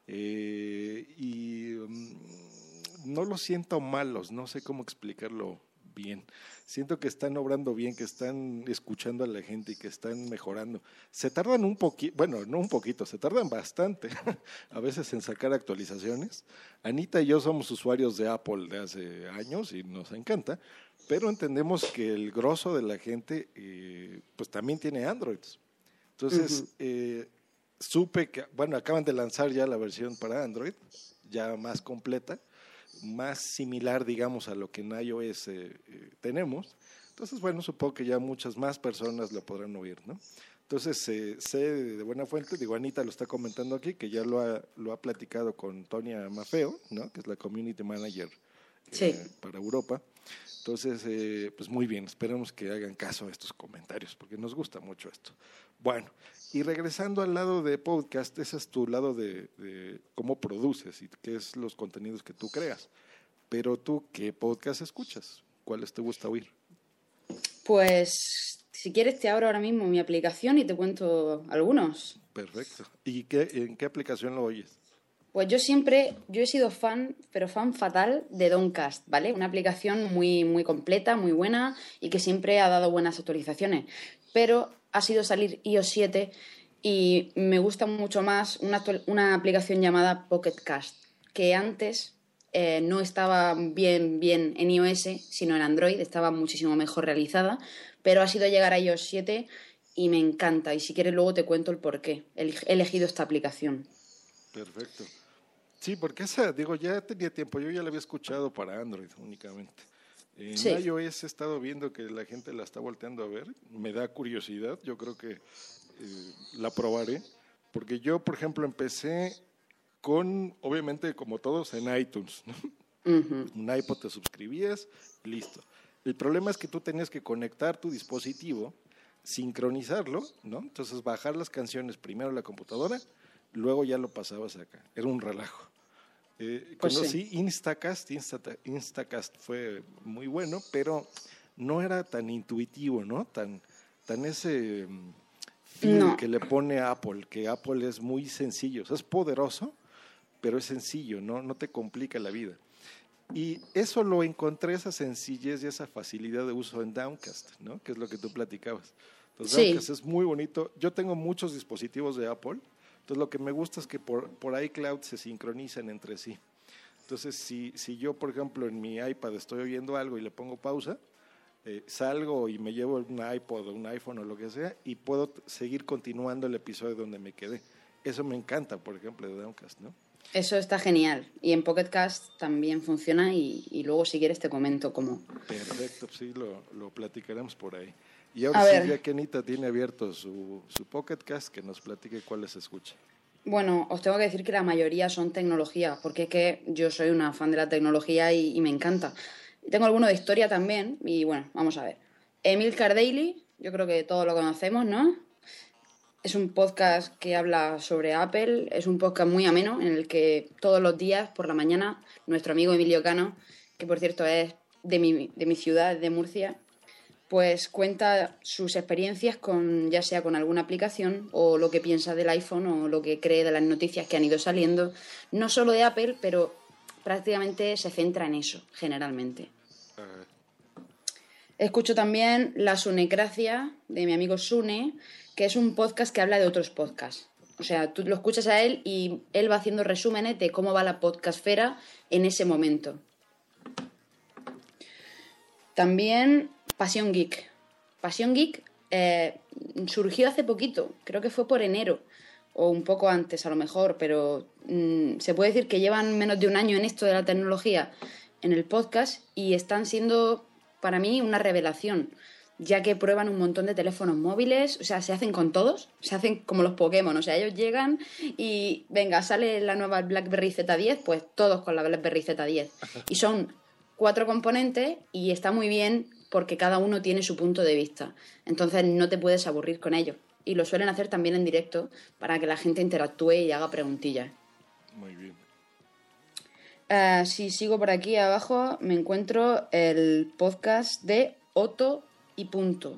eh, 0.07 1.13
y 1.17 1.75
mm, 1.87 3.13
no 3.13 3.25
los 3.25 3.41
siento 3.41 3.79
malos, 3.79 4.31
no 4.31 4.47
sé 4.47 4.61
cómo 4.61 4.81
explicarlo 4.81 5.59
bien. 5.97 6.23
Siento 6.65 6.99
que 6.99 7.07
están 7.07 7.35
obrando 7.37 7.73
bien, 7.73 7.95
que 7.95 8.03
están 8.03 8.63
escuchando 8.67 9.23
a 9.23 9.27
la 9.27 9.41
gente 9.41 9.71
y 9.71 9.75
que 9.75 9.87
están 9.87 10.29
mejorando. 10.29 10.81
Se 11.11 11.31
tardan 11.31 11.65
un 11.65 11.75
poquito, 11.75 12.15
bueno, 12.15 12.45
no 12.45 12.59
un 12.59 12.69
poquito, 12.69 13.05
se 13.05 13.17
tardan 13.17 13.49
bastante 13.49 14.09
a 14.69 14.79
veces 14.79 15.11
en 15.13 15.21
sacar 15.21 15.53
actualizaciones. 15.53 16.45
Anita 16.83 17.21
y 17.21 17.27
yo 17.27 17.39
somos 17.39 17.69
usuarios 17.71 18.17
de 18.17 18.27
Apple 18.29 18.67
de 18.69 18.77
hace 18.77 19.27
años 19.29 19.73
y 19.73 19.83
nos 19.83 20.11
encanta, 20.11 20.59
pero 21.07 21.29
entendemos 21.29 21.85
que 21.85 22.13
el 22.13 22.31
grosso 22.31 22.75
de 22.75 22.83
la 22.83 22.97
gente 22.97 23.49
eh, 23.55 24.21
pues 24.35 24.49
también 24.49 24.79
tiene 24.79 25.05
Androids. 25.05 25.59
Entonces, 26.11 26.65
supe 27.79 28.29
que, 28.29 28.45
bueno, 28.53 28.77
acaban 28.77 29.03
de 29.03 29.13
lanzar 29.13 29.51
ya 29.51 29.67
la 29.67 29.77
versión 29.77 30.15
para 30.15 30.43
Android, 30.43 30.73
ya 31.29 31.55
más 31.55 31.81
completa, 31.81 32.39
más 33.03 33.39
similar, 33.39 34.05
digamos, 34.05 34.47
a 34.47 34.55
lo 34.55 34.71
que 34.71 34.81
en 34.81 34.91
iOS 34.91 35.47
eh, 35.47 35.79
eh, 35.87 36.09
tenemos. 36.21 36.75
Entonces, 37.09 37.39
bueno, 37.39 37.61
supongo 37.61 37.93
que 37.93 38.05
ya 38.05 38.19
muchas 38.19 38.57
más 38.57 38.77
personas 38.77 39.31
lo 39.31 39.41
podrán 39.43 39.75
oír, 39.75 39.99
¿no? 40.05 40.19
Entonces, 40.61 41.07
eh, 41.09 41.37
sé 41.39 41.57
de 41.57 42.03
buena 42.03 42.25
fuente, 42.25 42.57
digo, 42.57 42.75
Anita 42.75 43.03
lo 43.03 43.09
está 43.09 43.25
comentando 43.25 43.75
aquí, 43.75 43.93
que 43.93 44.09
ya 44.09 44.23
lo 44.23 44.41
ha, 44.41 44.61
lo 44.75 44.91
ha 44.91 45.01
platicado 45.01 45.55
con 45.55 45.85
Tonia 45.85 46.29
Mafeo, 46.29 46.79
¿no? 46.89 47.11
Que 47.11 47.21
es 47.21 47.27
la 47.27 47.35
Community 47.35 47.83
Manager 47.83 48.29
para 49.39 49.57
Europa. 49.57 50.01
Entonces, 50.59 51.53
pues 51.55 51.69
muy 51.69 51.87
bien, 51.87 52.03
esperemos 52.03 52.51
que 52.51 52.69
hagan 52.69 52.95
caso 52.95 53.27
a 53.27 53.31
estos 53.31 53.53
comentarios, 53.53 54.15
porque 54.15 54.37
nos 54.37 54.53
gusta 54.53 54.81
mucho 54.81 55.09
esto. 55.09 55.31
Bueno, 55.79 56.09
y 56.53 56.63
regresando 56.63 57.21
al 57.21 57.33
lado 57.33 57.61
de 57.61 57.77
podcast, 57.77 58.37
ese 58.39 58.57
es 58.57 58.69
tu 58.69 58.87
lado 58.87 59.13
de, 59.13 59.49
cómo 60.15 60.39
produces 60.39 61.01
y 61.01 61.09
qué 61.21 61.35
es 61.35 61.55
los 61.55 61.75
contenidos 61.75 62.23
que 62.23 62.33
tú 62.33 62.49
creas. 62.49 62.89
Pero 63.49 63.77
tú, 63.77 64.05
¿qué 64.11 64.33
podcast 64.33 64.81
escuchas? 64.81 65.43
¿Cuáles 65.63 65.93
te 65.93 66.01
gusta 66.01 66.29
oír? 66.29 66.49
Pues, 67.65 68.59
si 68.71 68.91
quieres, 68.93 69.19
te 69.19 69.29
abro 69.29 69.47
ahora 69.47 69.59
mismo 69.59 69.85
mi 69.85 69.99
aplicación 69.99 70.57
y 70.57 70.65
te 70.65 70.75
cuento 70.75 71.45
algunos. 71.49 72.19
Perfecto. 72.33 72.85
¿Y 73.03 73.23
qué, 73.23 73.47
en 73.53 73.75
qué 73.75 73.85
aplicación 73.85 74.35
lo 74.35 74.43
oyes? 74.43 74.77
Pues 75.33 75.47
yo 75.49 75.59
siempre, 75.59 76.15
yo 76.29 76.41
he 76.41 76.47
sido 76.47 76.71
fan, 76.71 77.15
pero 77.31 77.47
fan 77.47 77.73
fatal 77.73 78.25
de 78.29 78.49
Doncast, 78.49 79.03
¿vale? 79.07 79.33
Una 79.33 79.45
aplicación 79.45 80.13
muy, 80.13 80.43
muy 80.43 80.63
completa, 80.63 81.15
muy 81.15 81.31
buena 81.31 81.75
y 81.99 82.09
que 82.09 82.19
siempre 82.19 82.59
ha 82.59 82.69
dado 82.69 82.89
buenas 82.89 83.19
actualizaciones. 83.19 83.85
Pero 84.33 84.71
ha 84.97 85.01
sido 85.01 85.23
salir 85.23 85.61
iOS 85.63 85.89
7 85.89 86.31
y 86.81 87.31
me 87.35 87.59
gusta 87.59 87.85
mucho 87.85 88.21
más 88.21 88.57
una, 88.57 89.33
aplicación 89.35 89.81
llamada 89.81 90.27
Pocket 90.27 90.55
Cast, 90.63 90.95
que 91.33 91.53
antes 91.53 92.13
eh, 92.53 92.81
no 92.81 92.99
estaba 92.99 93.55
bien, 93.55 94.19
bien 94.19 94.55
en 94.57 94.71
iOS, 94.71 95.21
sino 95.29 95.55
en 95.55 95.61
Android, 95.61 95.99
estaba 95.99 96.31
muchísimo 96.31 96.75
mejor 96.75 97.05
realizada, 97.05 97.59
pero 98.01 98.21
ha 98.21 98.27
sido 98.27 98.47
llegar 98.47 98.73
a 98.73 98.79
iOS 98.79 99.01
7 99.01 99.47
y 99.95 100.09
me 100.09 100.17
encanta. 100.17 100.73
Y 100.73 100.79
si 100.79 100.93
quieres 100.93 101.13
luego 101.13 101.33
te 101.33 101.45
cuento 101.45 101.71
el 101.71 101.77
por 101.77 102.01
qué 102.01 102.23
he 102.35 102.53
elegido 102.67 103.05
esta 103.05 103.23
aplicación. 103.23 103.85
Perfecto. 104.53 105.03
Sí, 105.79 105.95
porque 105.95 106.23
esa, 106.23 106.51
digo, 106.51 106.75
ya 106.75 107.01
tenía 107.01 107.29
tiempo, 107.31 107.59
yo 107.59 107.69
ya 107.69 107.83
la 107.83 107.89
había 107.89 107.99
escuchado 107.99 108.51
para 108.51 108.79
Android 108.79 109.09
únicamente. 109.19 109.83
En 110.37 110.83
iOS 110.83 111.23
he 111.23 111.27
estado 111.27 111.59
viendo 111.59 111.91
que 111.91 112.03
la 112.03 112.25
gente 112.25 112.53
la 112.53 112.63
está 112.63 112.79
volteando 112.79 113.23
a 113.23 113.27
ver, 113.27 113.47
me 113.71 113.91
da 113.91 114.07
curiosidad, 114.07 114.79
yo 114.83 114.97
creo 114.97 115.17
que 115.17 115.31
eh, 115.31 115.39
la 116.53 116.69
probaré, 116.69 117.23
porque 117.71 117.99
yo, 117.99 118.19
por 118.19 118.35
ejemplo, 118.35 118.65
empecé 118.65 119.35
con, 120.01 120.55
obviamente, 120.61 121.15
como 121.15 121.39
todos, 121.39 121.73
en 121.73 121.95
iTunes. 121.97 122.43
Un 123.05 123.73
iPod 123.75 123.97
te 123.99 124.09
suscribías, 124.09 124.87
listo. 125.23 125.63
El 126.03 126.15
problema 126.15 126.51
es 126.51 126.57
que 126.57 126.67
tú 126.67 126.81
tenías 126.81 127.09
que 127.09 127.21
conectar 127.21 127.77
tu 127.77 127.89
dispositivo 127.89 128.73
sincronizarlo, 129.27 130.23
¿no? 130.43 130.59
Entonces 130.59 131.03
bajar 131.03 131.35
las 131.35 131.49
canciones 131.49 131.97
primero 131.97 132.29
a 132.29 132.33
la 132.33 132.43
computadora, 132.43 132.97
luego 133.51 133.83
ya 133.83 133.97
lo 133.97 134.07
pasabas 134.07 134.55
acá. 134.55 134.81
Era 134.95 135.07
un 135.07 135.19
relajo. 135.19 135.69
Eh, 136.39 136.77
Pues 136.79 136.93
conocí 136.95 137.29
Instacast, 137.31 138.11
Insta- 138.11 138.57
Instacast 138.65 139.35
fue 139.39 139.81
muy 140.03 140.27
bueno, 140.27 140.61
pero 140.71 141.07
no 141.55 141.81
era 141.81 142.03
tan 142.03 142.29
intuitivo, 142.29 143.03
¿no? 143.03 143.25
Tan, 143.25 143.61
tan 144.05 144.23
ese 144.25 144.85
mm, 144.87 145.11
feel 145.79 145.99
No. 145.99 146.17
que 146.17 146.27
le 146.27 146.39
pone 146.39 146.79
Apple, 146.79 147.25
que 147.29 147.47
Apple 147.47 147.87
es 147.87 147.99
muy 147.99 148.27
sencillo, 148.29 148.83
o 148.83 148.85
sea, 148.85 148.95
es 148.95 149.03
poderoso, 149.03 149.73
pero 150.39 150.57
es 150.59 150.65
sencillo, 150.65 151.19
¿no? 151.21 151.41
No 151.41 151.55
te 151.55 151.67
complica 151.69 152.19
la 152.19 152.29
vida. 152.29 152.55
Y 153.33 153.59
eso 153.73 154.03
lo 154.03 154.23
encontré, 154.23 154.73
esa 154.73 154.91
sencillez 154.91 155.63
y 155.63 155.67
esa 155.67 155.85
facilidad 155.87 156.45
de 156.45 156.53
uso 156.53 156.81
en 156.81 156.93
Downcast, 156.93 157.59
¿no? 157.59 157.81
Que 157.83 157.91
es 157.93 157.97
lo 157.97 158.07
que 158.07 158.17
tú 158.17 158.31
platicabas. 158.31 158.93
Entonces, 159.31 159.55
Sí. 159.57 159.65
Downcast 159.69 159.89
es 159.89 160.03
muy 160.05 160.23
bonito. 160.25 160.71
Yo 160.79 160.93
tengo 160.93 161.13
muchos 161.15 161.53
dispositivos 161.53 162.15
de 162.15 162.27
Apple, 162.27 162.59
entonces 163.07 163.19
lo 163.19 163.29
que 163.29 163.39
me 163.39 163.53
gusta 163.53 163.79
es 163.79 163.87
que 163.87 163.99
por, 163.99 164.27
por 164.31 164.61
iCloud 164.61 164.99
se 164.99 165.15
sincronizan 165.15 165.89
entre 165.89 166.17
sí. 166.17 166.37
Entonces, 166.99 167.37
si, 167.37 167.71
si 167.73 167.95
yo, 167.95 168.13
por 168.13 168.31
ejemplo, 168.31 168.67
en 168.67 168.81
mi 168.81 168.97
iPad 168.97 169.33
estoy 169.33 169.61
oyendo 169.61 169.95
algo 169.95 170.17
y 170.17 170.21
le 170.21 170.29
pongo 170.29 170.57
pausa, 170.57 170.99
eh, 171.63 171.85
salgo 171.87 172.49
y 172.49 172.59
me 172.59 172.73
llevo 172.73 172.97
un 172.97 173.21
iPod 173.33 173.69
o 173.69 173.71
un 173.71 173.85
iPhone 173.85 174.17
o 174.17 174.25
lo 174.25 174.35
que 174.35 174.49
sea 174.49 174.75
y 174.83 174.95
puedo 174.95 175.33
seguir 175.45 175.85
continuando 175.85 176.47
el 176.47 176.55
episodio 176.55 176.95
donde 176.95 177.17
me 177.17 177.31
quedé. 177.31 177.61
Eso 178.03 178.25
me 178.25 178.35
encanta, 178.35 178.75
por 178.75 178.97
ejemplo, 178.97 179.25
de 179.29 179.35
Downcast, 179.41 179.79
¿no? 179.79 179.93
Eso 180.33 180.57
está 180.57 180.77
genial. 180.77 181.27
Y 181.41 181.53
en 181.53 181.63
Pocket 181.63 181.85
Cast 181.89 182.37
también 182.37 182.81
funciona 182.81 183.33
y, 183.33 183.65
y 183.71 183.83
luego 183.83 184.05
si 184.05 184.19
quieres 184.19 184.39
te 184.39 184.49
comento 184.49 184.93
cómo. 184.93 185.21
Perfecto, 185.47 186.07
sí, 186.11 186.33
lo, 186.35 186.63
lo 186.73 186.89
platicaremos 186.89 187.55
por 187.55 187.75
ahí. 187.75 187.93
Y 188.35 188.45
A 188.45 188.49
ahora 188.49 188.65
sí, 188.65 188.77
ver. 188.77 188.87
ya 188.87 188.97
que 188.99 189.11
Anita 189.11 189.41
tiene 189.41 189.67
abierto 189.67 190.13
su, 190.13 190.61
su 190.67 190.85
Pocket 190.85 191.17
Cast, 191.17 191.47
que 191.49 191.61
nos 191.61 191.81
platique 191.81 192.21
cuáles 192.21 192.55
escucha. 192.55 192.95
Bueno, 193.45 193.87
os 193.89 194.01
tengo 194.01 194.17
que 194.17 194.23
decir 194.23 194.43
que 194.43 194.51
la 194.51 194.61
mayoría 194.61 195.09
son 195.09 195.31
tecnología, 195.31 195.97
porque 196.03 196.23
es 196.23 196.29
que 196.29 196.63
yo 196.67 196.91
soy 196.91 197.09
una 197.09 197.31
fan 197.33 197.49
de 197.51 197.57
la 197.57 197.69
tecnología 197.69 198.33
y, 198.33 198.55
y 198.55 198.61
me 198.61 198.69
encanta. 198.69 199.13
Tengo 199.71 199.85
alguno 199.85 200.05
de 200.07 200.13
historia 200.13 200.49
también, 200.49 200.97
y 201.03 201.23
bueno, 201.23 201.49
vamos 201.53 201.77
a 201.77 201.83
ver. 201.85 201.97
Emil 202.43 202.75
Daily, 202.75 203.43
yo 203.57 203.71
creo 203.71 203.87
que 203.87 204.03
todos 204.03 204.25
lo 204.25 204.35
conocemos, 204.35 204.85
¿no? 204.85 205.15
Es 206.23 206.35
un 206.35 206.49
podcast 206.49 207.15
que 207.19 207.35
habla 207.35 207.79
sobre 207.79 208.13
Apple, 208.13 208.67
es 208.71 208.87
un 208.87 208.97
podcast 208.97 209.29
muy 209.29 209.45
ameno 209.45 209.79
en 209.79 209.87
el 209.87 210.07
que 210.07 210.49
todos 210.59 210.81
los 210.81 210.97
días 210.97 211.29
por 211.29 211.47
la 211.47 211.53
mañana 211.53 212.03
nuestro 212.25 212.51
amigo 212.51 212.73
Emilio 212.73 213.01
Cano, 213.01 213.35
que 213.77 213.87
por 213.87 213.99
cierto 213.99 214.25
es 214.25 214.55
de 214.83 214.99
mi, 214.99 215.31
de 215.35 215.45
mi 215.45 215.55
ciudad, 215.55 215.95
de 215.95 216.09
Murcia, 216.09 216.57
pues 217.29 217.69
cuenta 217.69 218.37
sus 218.41 218.75
experiencias 218.75 219.37
con 219.37 219.91
ya 219.91 220.01
sea 220.01 220.21
con 220.21 220.35
alguna 220.35 220.61
aplicación 220.61 221.29
o 221.31 221.57
lo 221.57 221.69
que 221.69 221.81
piensa 221.81 222.15
del 222.15 222.29
iPhone 222.29 222.67
o 222.67 222.87
lo 222.87 223.01
que 223.01 223.19
cree 223.19 223.43
de 223.43 223.51
las 223.51 223.63
noticias 223.63 224.07
que 224.07 224.17
han 224.17 224.23
ido 224.23 224.39
saliendo, 224.39 224.93
no 225.31 225.49
solo 225.49 225.71
de 225.71 225.83
Apple, 225.83 226.15
pero 226.21 226.53
prácticamente 227.03 227.77
se 227.77 227.89
centra 227.89 228.25
en 228.25 228.35
eso, 228.35 228.63
generalmente. 228.73 229.49
Ah, 229.97 230.25
Escucho 231.57 231.95
también 231.95 232.53
La 232.55 232.77
Sunecracia 232.77 233.71
de 233.87 234.05
mi 234.05 234.13
amigo 234.13 234.37
Sune, 234.37 234.93
que 235.37 235.45
es 235.45 235.55
un 235.55 235.75
podcast 235.75 236.13
que 236.13 236.19
habla 236.19 236.39
de 236.39 236.47
otros 236.47 236.71
podcasts. 236.71 237.29
O 237.59 237.63
sea, 237.63 237.93
tú 237.93 238.03
lo 238.03 238.15
escuchas 238.15 238.47
a 238.47 238.61
él 238.63 238.81
y 238.83 239.21
él 239.33 239.49
va 239.49 239.55
haciendo 239.55 239.83
resúmenes 239.83 240.39
de 240.39 240.49
cómo 240.49 240.73
va 240.73 240.83
la 240.83 240.99
podcastfera 240.99 241.77
en 242.09 242.25
ese 242.25 242.43
momento. 242.43 242.99
También 245.75 246.49
Pasión 246.75 247.13
Geek. 247.13 247.51
Pasión 248.01 248.33
Geek 248.33 248.63
eh, 248.89 249.37
surgió 249.85 250.27
hace 250.27 250.43
poquito, 250.43 250.95
creo 251.03 251.21
que 251.21 251.29
fue 251.29 251.47
por 251.47 251.61
enero 251.61 251.99
o 252.53 252.69
un 252.69 252.83
poco 252.83 253.07
antes 253.07 253.45
a 253.45 253.51
lo 253.51 253.55
mejor, 253.55 253.97
pero 253.99 254.47
mm, 254.65 255.19
se 255.19 255.35
puede 255.35 255.51
decir 255.51 255.67
que 255.67 255.79
llevan 255.79 256.17
menos 256.17 256.39
de 256.39 256.47
un 256.47 256.57
año 256.57 256.77
en 256.77 256.85
esto 256.85 257.05
de 257.05 257.13
la 257.13 257.25
tecnología 257.25 257.91
en 258.41 258.53
el 258.53 258.65
podcast 258.65 259.23
y 259.35 259.53
están 259.53 259.85
siendo 259.85 260.47
para 260.81 260.97
mí 260.97 261.21
una 261.21 261.37
revelación, 261.37 262.09
ya 262.59 262.81
que 262.81 262.95
prueban 262.95 263.29
un 263.29 263.37
montón 263.37 263.65
de 263.67 263.75
teléfonos 263.75 264.15
móviles, 264.15 264.79
o 264.81 264.83
sea, 264.83 265.01
se 265.01 265.13
hacen 265.13 265.31
con 265.31 265.51
todos, 265.51 265.89
se 266.01 266.15
hacen 266.15 266.39
como 266.39 266.63
los 266.63 266.73
Pokémon, 266.73 267.15
o 267.15 267.21
sea, 267.21 267.35
ellos 267.35 267.53
llegan 267.53 267.99
y 268.19 268.85
venga, 268.89 269.21
sale 269.21 269.61
la 269.61 269.75
nueva 269.75 270.01
BlackBerry 270.01 270.51
Z10, 270.51 270.99
pues 271.03 271.23
todos 271.35 271.61
con 271.61 271.75
la 271.75 271.83
BlackBerry 271.83 272.21
Z10. 272.21 272.69
Y 273.09 273.15
son 273.15 273.53
cuatro 273.95 274.25
componentes 274.25 274.97
y 275.11 275.31
está 275.31 275.51
muy 275.51 275.67
bien 275.67 276.07
porque 276.29 276.57
cada 276.57 276.77
uno 276.77 277.01
tiene 277.01 277.21
su 277.21 277.35
punto 277.35 277.63
de 277.63 277.75
vista. 277.75 278.15
Entonces 278.45 278.83
no 278.83 279.07
te 279.09 279.17
puedes 279.17 279.47
aburrir 279.47 279.79
con 279.79 279.93
ellos. 279.93 280.17
Y 280.43 280.55
lo 280.55 280.65
suelen 280.65 280.89
hacer 280.89 281.09
también 281.09 281.35
en 281.35 281.45
directo 281.45 281.89
para 282.19 282.39
que 282.39 282.47
la 282.47 282.57
gente 282.57 282.81
interactúe 282.81 283.33
y 283.33 283.51
haga 283.51 283.69
preguntillas. 283.69 284.31
muy 284.95 285.15
bien. 285.15 285.35
Ah, 286.89 287.25
si 287.25 287.49
sigo 287.49 287.77
por 287.77 287.89
aquí 287.89 288.15
abajo, 288.15 288.77
me 288.79 288.93
encuentro 288.93 289.67
el 289.71 290.31
podcast 290.37 291.03
de 291.03 291.35
Otto 291.53 292.03
y 292.37 292.45
Punto. 292.45 292.97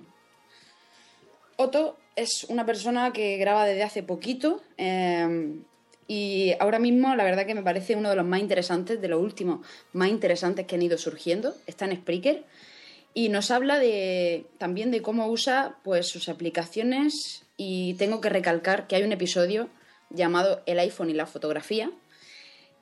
Otto 1.57 1.97
es 2.15 2.45
una 2.49 2.65
persona 2.65 3.11
que 3.11 3.37
graba 3.37 3.65
desde 3.65 3.81
hace 3.83 4.03
poquito 4.03 4.61
eh, 4.77 5.57
y 6.07 6.53
ahora 6.59 6.79
mismo 6.79 7.15
la 7.15 7.23
verdad 7.23 7.45
que 7.45 7.55
me 7.55 7.63
parece 7.63 7.95
uno 7.95 8.09
de 8.09 8.15
los 8.15 8.25
más 8.25 8.39
interesantes, 8.39 9.01
de 9.01 9.07
los 9.07 9.21
últimos 9.21 9.65
más 9.93 10.09
interesantes 10.09 10.67
que 10.67 10.75
han 10.75 10.81
ido 10.81 10.97
surgiendo. 10.97 11.55
Está 11.65 11.85
en 11.85 11.95
Spreaker 11.95 12.45
y 13.13 13.29
nos 13.29 13.51
habla 13.51 13.79
de 13.79 14.45
también 14.57 14.91
de 14.91 15.01
cómo 15.01 15.27
usa 15.27 15.77
pues 15.83 16.07
sus 16.07 16.29
aplicaciones 16.29 17.45
y 17.57 17.95
tengo 17.95 18.21
que 18.21 18.29
recalcar 18.29 18.87
que 18.87 18.95
hay 18.95 19.03
un 19.03 19.11
episodio 19.11 19.69
llamado 20.09 20.61
El 20.65 20.79
iPhone 20.79 21.09
y 21.09 21.13
la 21.13 21.25
fotografía 21.25 21.91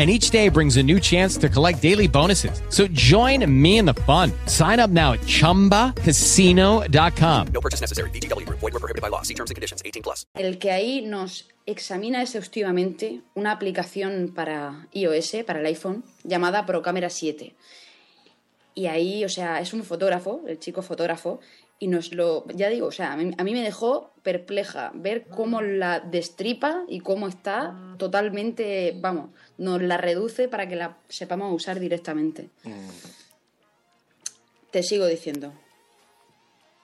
And 0.00 0.08
each 0.08 0.30
day 0.30 0.48
brings 0.48 0.78
a 0.78 0.82
new 0.82 0.98
chance 0.98 1.36
to 1.36 1.50
collect 1.50 1.82
daily 1.82 2.08
bonuses. 2.08 2.62
So 2.70 2.88
join 2.88 3.44
me 3.44 3.76
in 3.76 3.84
the 3.84 3.92
fun. 4.08 4.32
Sign 4.46 4.80
up 4.80 4.88
now 4.88 5.12
at 5.12 5.20
chumbacasino.com. 5.26 7.46
No 7.52 7.60
purchase 7.60 7.82
necessary. 7.82 8.08
VGW 8.08 8.46
Group. 8.46 8.60
Void 8.60 8.72
were 8.72 8.80
prohibited 8.80 9.02
by 9.02 9.08
law. 9.08 9.20
See 9.20 9.34
terms 9.34 9.50
and 9.50 9.56
conditions. 9.56 9.82
18 9.84 10.02
plus. 10.02 10.24
el 10.34 10.58
que 10.58 10.70
ahí 10.70 11.02
nos 11.02 11.50
examina 11.66 12.22
exhaustivamente 12.22 13.20
una 13.34 13.52
aplicación 13.52 14.32
para 14.34 14.88
iOS, 14.94 15.44
para 15.46 15.60
el 15.60 15.66
iPhone, 15.66 16.02
llamada 16.24 16.64
Procamera 16.64 17.10
7. 17.10 17.54
Y 18.74 18.86
ahí, 18.86 19.24
o 19.24 19.28
sea, 19.28 19.60
es 19.60 19.74
un 19.74 19.84
fotógrafo, 19.84 20.42
el 20.46 20.58
chico 20.58 20.80
fotógrafo, 20.80 21.40
y 21.78 21.88
nos 21.88 22.12
lo, 22.12 22.44
ya 22.54 22.68
digo, 22.68 22.86
o 22.86 22.92
sea, 22.92 23.12
a 23.12 23.16
mí, 23.16 23.32
a 23.36 23.44
mí 23.44 23.52
me 23.52 23.62
dejó 23.62 24.12
perpleja 24.22 24.92
ver 24.94 25.26
cómo 25.26 25.62
la 25.62 26.00
destripa 26.00 26.84
y 26.88 27.00
cómo 27.00 27.26
está 27.26 27.74
totalmente, 27.96 28.94
vamos, 29.00 29.30
nos 29.60 29.80
la 29.82 29.96
reduce 29.96 30.48
para 30.48 30.66
que 30.68 30.74
la 30.74 30.96
sepamos 31.08 31.54
usar 31.54 31.78
directamente. 31.78 32.48
Te 34.70 34.82
sigo 34.82 35.06
diciendo. 35.06 35.52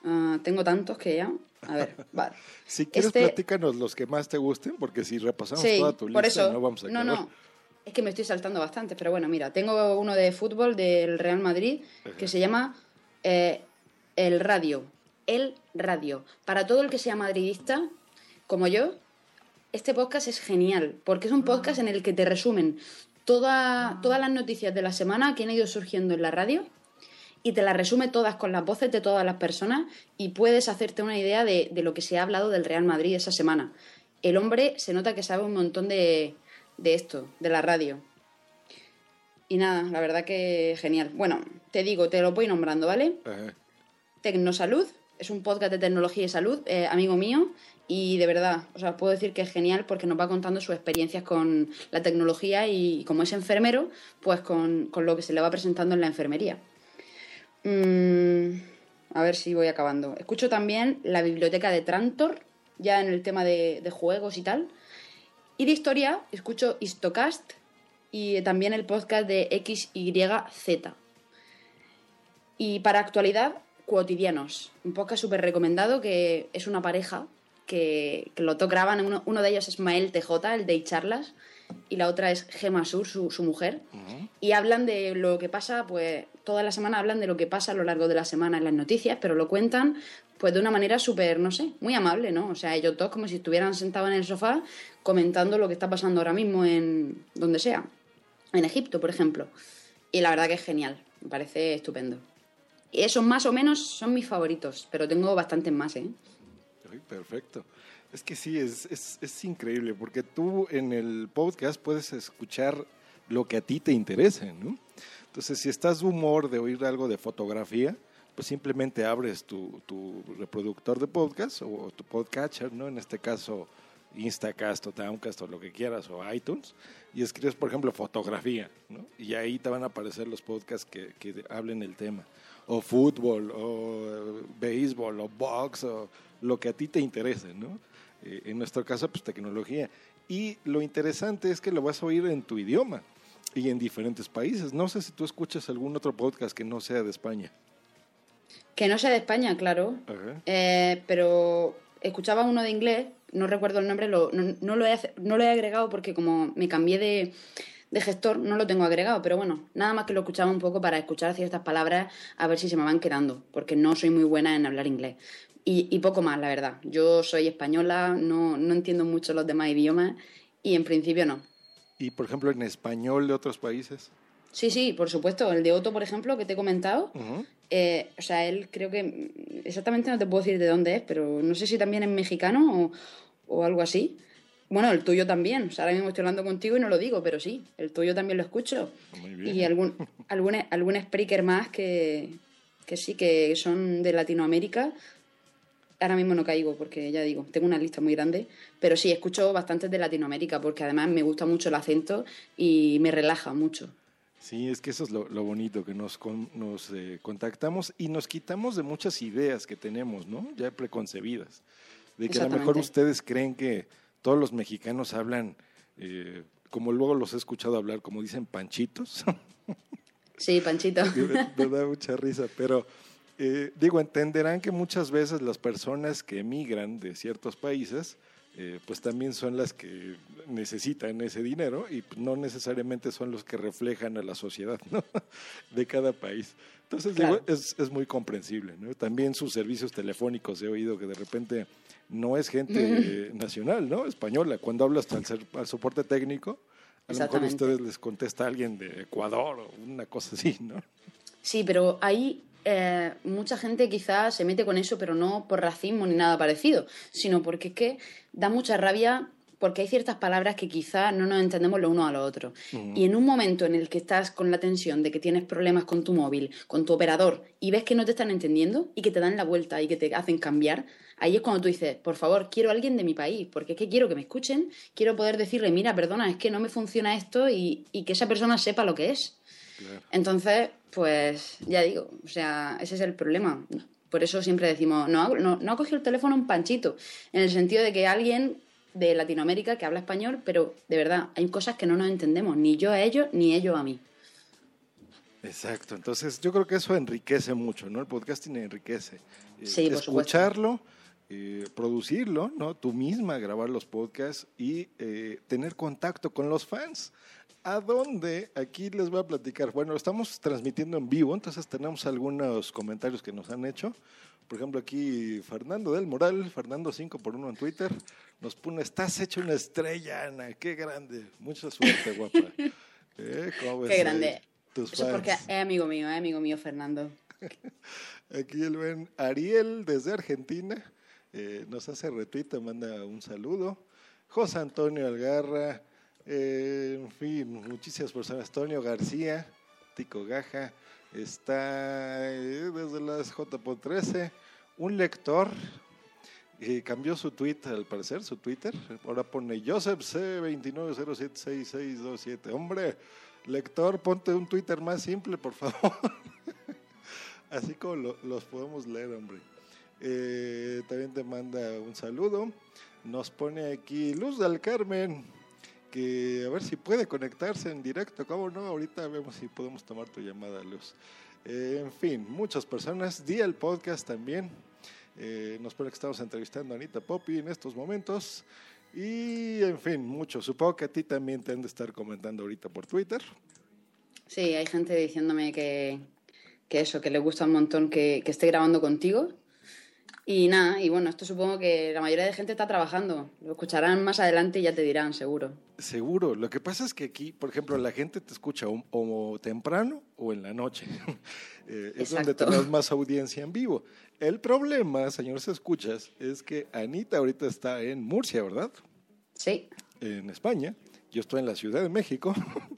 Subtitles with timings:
[0.03, 1.31] Ah, tengo tantos que ya.
[1.67, 2.35] A ver, vale.
[2.67, 6.07] Si quieres, Este- platícanos los que más te gusten, porque si repasamos Sí, toda tu
[6.07, 6.53] lista, por eso.
[6.53, 7.19] no vamos a no, acabar.
[7.21, 7.29] no.
[7.85, 11.39] Es que me estoy saltando bastante, pero bueno, mira, tengo uno de fútbol del Real
[11.39, 11.81] Madrid
[12.17, 12.75] que se llama
[13.23, 13.61] eh,
[14.17, 14.83] El Radio.
[15.25, 16.25] El Radio.
[16.45, 17.81] Para todo el que sea madridista,
[18.45, 18.95] como yo,
[19.73, 22.79] este podcast es genial, porque es un podcast en el que te resumen
[23.25, 26.65] toda- todas las noticias de la semana que han ido surgiendo en la radio
[27.43, 29.85] y te las resume todas con las voces de todas las personas
[30.17, 33.15] y puedes hacerte una idea de, de lo que se ha hablado del Real Madrid
[33.15, 33.73] esa semana.
[34.23, 36.35] El hombre se nota que sabe un montón de,
[36.77, 38.01] de esto, de la radio.
[39.49, 41.11] Y nada, la verdad que genial.
[41.13, 41.39] Bueno,
[41.71, 43.15] te digo, te lo voy nombrando, ¿vale?
[43.23, 43.53] Ajá.
[44.21, 44.87] Tecnosalud,
[45.19, 47.51] es un podcast de tecnología y salud, eh, amigo mío,
[47.87, 50.75] y de verdad, o sea, puedo decir que es genial porque nos va contando sus
[50.75, 53.89] experiencias con la tecnología y como es enfermero,
[54.21, 56.57] pues con, con lo que se le va presentando en la enfermería.
[57.63, 58.59] Mm,
[59.13, 60.15] a ver si voy acabando.
[60.17, 62.41] Escucho también la biblioteca de Trantor,
[62.77, 64.67] ya en el tema de, de juegos y tal.
[65.57, 67.53] Y de historia, escucho Histocast
[68.11, 70.91] y también el podcast de XYZ.
[72.57, 73.55] Y para actualidad,
[73.87, 77.25] Cuotidianos, un podcast súper recomendado que es una pareja
[77.65, 81.33] que, que dos graban, uno, uno de ellos es Mael TJ, el de Charlas,
[81.87, 83.79] y la otra es Gema Sur, su, su mujer,
[84.41, 87.71] y hablan de lo que pasa, pues toda la semana hablan de lo que pasa
[87.71, 89.95] a lo largo de la semana en las noticias, pero lo cuentan
[90.37, 92.49] pues de una manera súper, no sé, muy amable, ¿no?
[92.49, 94.63] O sea, ellos dos como si estuvieran sentados en el sofá
[95.01, 97.85] comentando lo que está pasando ahora mismo en donde sea,
[98.51, 99.47] en Egipto, por ejemplo.
[100.11, 102.17] Y la verdad que es genial, me parece estupendo.
[102.91, 106.07] Esos más o menos son mis favoritos, pero tengo bastantes más, ¿eh?
[106.91, 107.65] Ay, perfecto.
[108.13, 112.85] Es que sí, es, es, es increíble, porque tú en el podcast puedes escuchar
[113.29, 114.77] lo que a ti te interese, ¿no?
[115.25, 117.95] Entonces, si estás de humor de oír algo de fotografía,
[118.33, 122.87] pues simplemente abres tu, tu reproductor de podcast o tu podcatcher, ¿no?
[122.87, 123.67] En este caso,
[124.15, 126.73] Instacast o Downcast o lo que quieras, o iTunes,
[127.13, 129.05] y escribes, por ejemplo, fotografía, ¿no?
[129.17, 132.25] Y ahí te van a aparecer los podcasts que, que hablen el tema.
[132.67, 136.09] O fútbol, o eh, béisbol, o box, o
[136.41, 137.79] lo que a ti te interese, ¿no?
[138.23, 139.89] Eh, en nuestro caso, pues tecnología.
[140.27, 143.01] Y lo interesante es que lo vas a oír en tu idioma
[143.55, 144.73] y en diferentes países.
[144.73, 147.51] No sé si tú escuchas algún otro podcast que no sea de España.
[148.75, 149.95] Que no sea de España, claro.
[150.45, 154.99] Eh, pero escuchaba uno de inglés, no recuerdo el nombre, lo- no, no lo he,
[155.21, 157.33] no lo he agregado porque como me cambié de,
[157.91, 159.21] de gestor, no lo tengo agregado.
[159.21, 162.59] Pero bueno, nada más que lo escuchaba un poco para escuchar ciertas palabras a ver
[162.59, 165.15] si se me van quedando, porque no soy muy buena en hablar inglés.
[165.63, 166.77] Y, y poco más, la verdad.
[166.83, 170.15] Yo soy española, no, no entiendo mucho los demás idiomas
[170.63, 171.41] y en principio no.
[171.99, 174.11] Y, por ejemplo, en español de otros países.
[174.51, 175.51] Sí, sí, por supuesto.
[175.51, 177.11] El de Otto, por ejemplo, que te he comentado,
[177.69, 181.41] eh, o sea, él creo que exactamente no te puedo decir de dónde es, pero
[181.43, 182.91] no sé si también es mexicano
[183.47, 184.17] o, o algo así.
[184.69, 185.67] Bueno, el tuyo también.
[185.67, 188.13] O sea, ahora mismo estoy hablando contigo y no lo digo, pero sí, el tuyo
[188.13, 188.91] también lo escucho.
[189.21, 189.55] Muy bien.
[189.55, 189.95] Y algún,
[190.27, 192.29] algún, algún speaker más que,
[192.85, 194.91] que sí, que son de Latinoamérica.
[195.99, 198.45] Ahora mismo no caigo porque ya digo, tengo una lista muy grande,
[198.79, 202.23] pero sí, escucho bastantes de Latinoamérica porque además me gusta mucho el acento
[202.55, 203.89] y me relaja mucho.
[204.39, 208.09] Sí, es que eso es lo, lo bonito, que nos, con- nos eh, contactamos y
[208.09, 210.47] nos quitamos de muchas ideas que tenemos, ¿no?
[210.55, 211.63] Ya preconcebidas.
[212.17, 213.87] De que a lo mejor ustedes creen que
[214.27, 215.55] todos los mexicanos hablan,
[215.95, 219.23] eh, como luego los he escuchado hablar, como dicen panchitos.
[220.37, 221.01] Sí, Panchito.
[221.57, 222.85] me, me da mucha risa, pero
[223.39, 228.17] eh, digo, entenderán que muchas veces las personas que emigran de ciertos países,
[228.57, 233.55] eh, pues también son las que necesitan ese dinero y no necesariamente son los que
[233.55, 235.03] reflejan a la sociedad ¿no?
[235.71, 236.53] de cada país.
[236.89, 237.43] Entonces, digo, Claro.
[237.47, 238.75] es, es muy comprensible.
[238.79, 238.93] ¿no?
[238.95, 241.67] También sus servicios telefónicos he oído que de repente
[242.09, 242.79] no es gente
[243.27, 244.05] eh, nacional, ¿no?
[244.05, 244.57] Española.
[244.57, 246.59] Cuando hablas al, al soporte técnico,
[247.09, 250.81] a lo mejor a ustedes les contesta alguien de Ecuador o una cosa así, ¿no?
[251.41, 256.07] Sí, pero ahí eh, mucha gente quizás se mete con eso, pero no por racismo
[256.07, 257.97] ni nada parecido, sino porque es que
[258.33, 262.11] da mucha rabia porque hay ciertas palabras que quizás no nos entendemos lo uno a
[262.11, 262.53] lo otro.
[262.95, 265.85] Y en un momento en el que estás con la tensión de que tienes problemas
[265.85, 269.11] con tu móvil, con tu operador, y ves que no te están entendiendo y que
[269.11, 270.85] te dan la vuelta y que te hacen cambiar,
[271.17, 273.77] ahí es cuando tú dices, por favor, quiero a alguien de mi país, porque es
[273.77, 277.15] que quiero que me escuchen, quiero poder decirle, mira, perdona, es que no me funciona
[277.15, 279.37] esto y, y que esa persona sepa lo que es.
[279.79, 280.01] Claro.
[280.11, 283.65] Entonces, pues ya digo, o sea, ese es el problema.
[284.09, 286.95] Por eso siempre decimos, no, no, no ha cogido el teléfono un panchito,
[287.33, 288.57] en el sentido de que alguien
[288.97, 292.77] de Latinoamérica que habla español, pero de verdad, hay cosas que no nos entendemos, ni
[292.77, 293.99] yo a ellos, ni ellos a mí.
[295.43, 297.99] Exacto, entonces yo creo que eso enriquece mucho, ¿no?
[297.99, 299.17] El podcasting enriquece.
[299.61, 299.99] Eh, Sí, por.
[299.99, 300.79] Escucharlo,
[301.29, 302.73] eh, producirlo, ¿no?
[302.73, 307.11] Tú misma grabar los podcasts y eh, tener contacto con los fans.
[307.63, 308.49] ¿A dónde?
[308.55, 309.73] Aquí les voy a platicar.
[309.73, 313.93] Bueno, estamos transmitiendo en vivo, entonces tenemos algunos comentarios que nos han hecho.
[314.47, 317.91] Por ejemplo, aquí Fernando del Moral, Fernando 5 por 1 en Twitter,
[318.39, 321.25] nos pone, estás hecho una estrella, Ana, qué grande.
[321.39, 322.39] Mucha suerte, guapa.
[323.17, 323.51] ¿Eh?
[323.59, 324.41] ¿Cómo ves Qué grande.
[324.71, 327.11] tus Eso es porque es amigo mío, es amigo mío, Fernando.
[328.33, 330.81] Aquí el buen Ariel desde Argentina
[331.37, 333.77] eh, nos hace retuita, manda un saludo.
[334.27, 335.81] José Antonio Algarra,
[336.25, 338.47] eh, en fin, muchísimas personas.
[338.47, 339.47] Antonio García,
[339.95, 340.73] Tico Gaja,
[341.13, 344.31] está eh, desde las JPO 13.
[344.79, 345.49] Un lector
[346.83, 348.73] cambió su tweet, al parecer, su Twitter.
[349.05, 352.51] Ahora pone Joseph C29076627.
[352.51, 352.97] Hombre,
[353.45, 355.93] lector, ponte un Twitter más simple, por favor.
[357.51, 359.37] Así como lo- los podemos leer, hombre.
[359.99, 362.51] Eh, también te manda un saludo.
[363.03, 365.25] Nos pone aquí Luz del Carmen,
[365.91, 368.25] que a ver si puede conectarse en directo.
[368.25, 368.61] ¿Cómo no?
[368.61, 370.93] Ahorita vemos si podemos tomar tu llamada, Luz.
[371.45, 373.25] Eh, en fin, muchas personas.
[373.25, 374.49] Día el podcast también.
[375.17, 378.43] Eh, nos pone que estamos entrevistando a Anita Poppy en estos momentos.
[378.93, 380.45] Y, en fin, muchos.
[380.45, 383.21] Supongo que a ti también te han de estar comentando ahorita por Twitter.
[384.27, 385.99] Sí, hay gente diciéndome que,
[386.67, 389.29] que eso, que le gusta un montón que, que esté grabando contigo.
[390.25, 393.29] Y nada, y bueno, esto supongo que la mayoría de gente está trabajando.
[393.41, 395.53] Lo escucharán más adelante y ya te dirán, seguro.
[395.77, 396.35] Seguro.
[396.35, 400.03] Lo que pasa es que aquí, por ejemplo, la gente te escucha o, o temprano
[400.17, 400.85] o en la noche.
[401.69, 403.83] Eh, es donde tenemos más audiencia en vivo.
[404.21, 408.71] El problema, señores escuchas, es que Anita ahorita está en Murcia, ¿verdad?
[409.33, 409.67] Sí,
[409.99, 410.73] En España.
[411.11, 412.33] Yo estoy en la Ciudad de México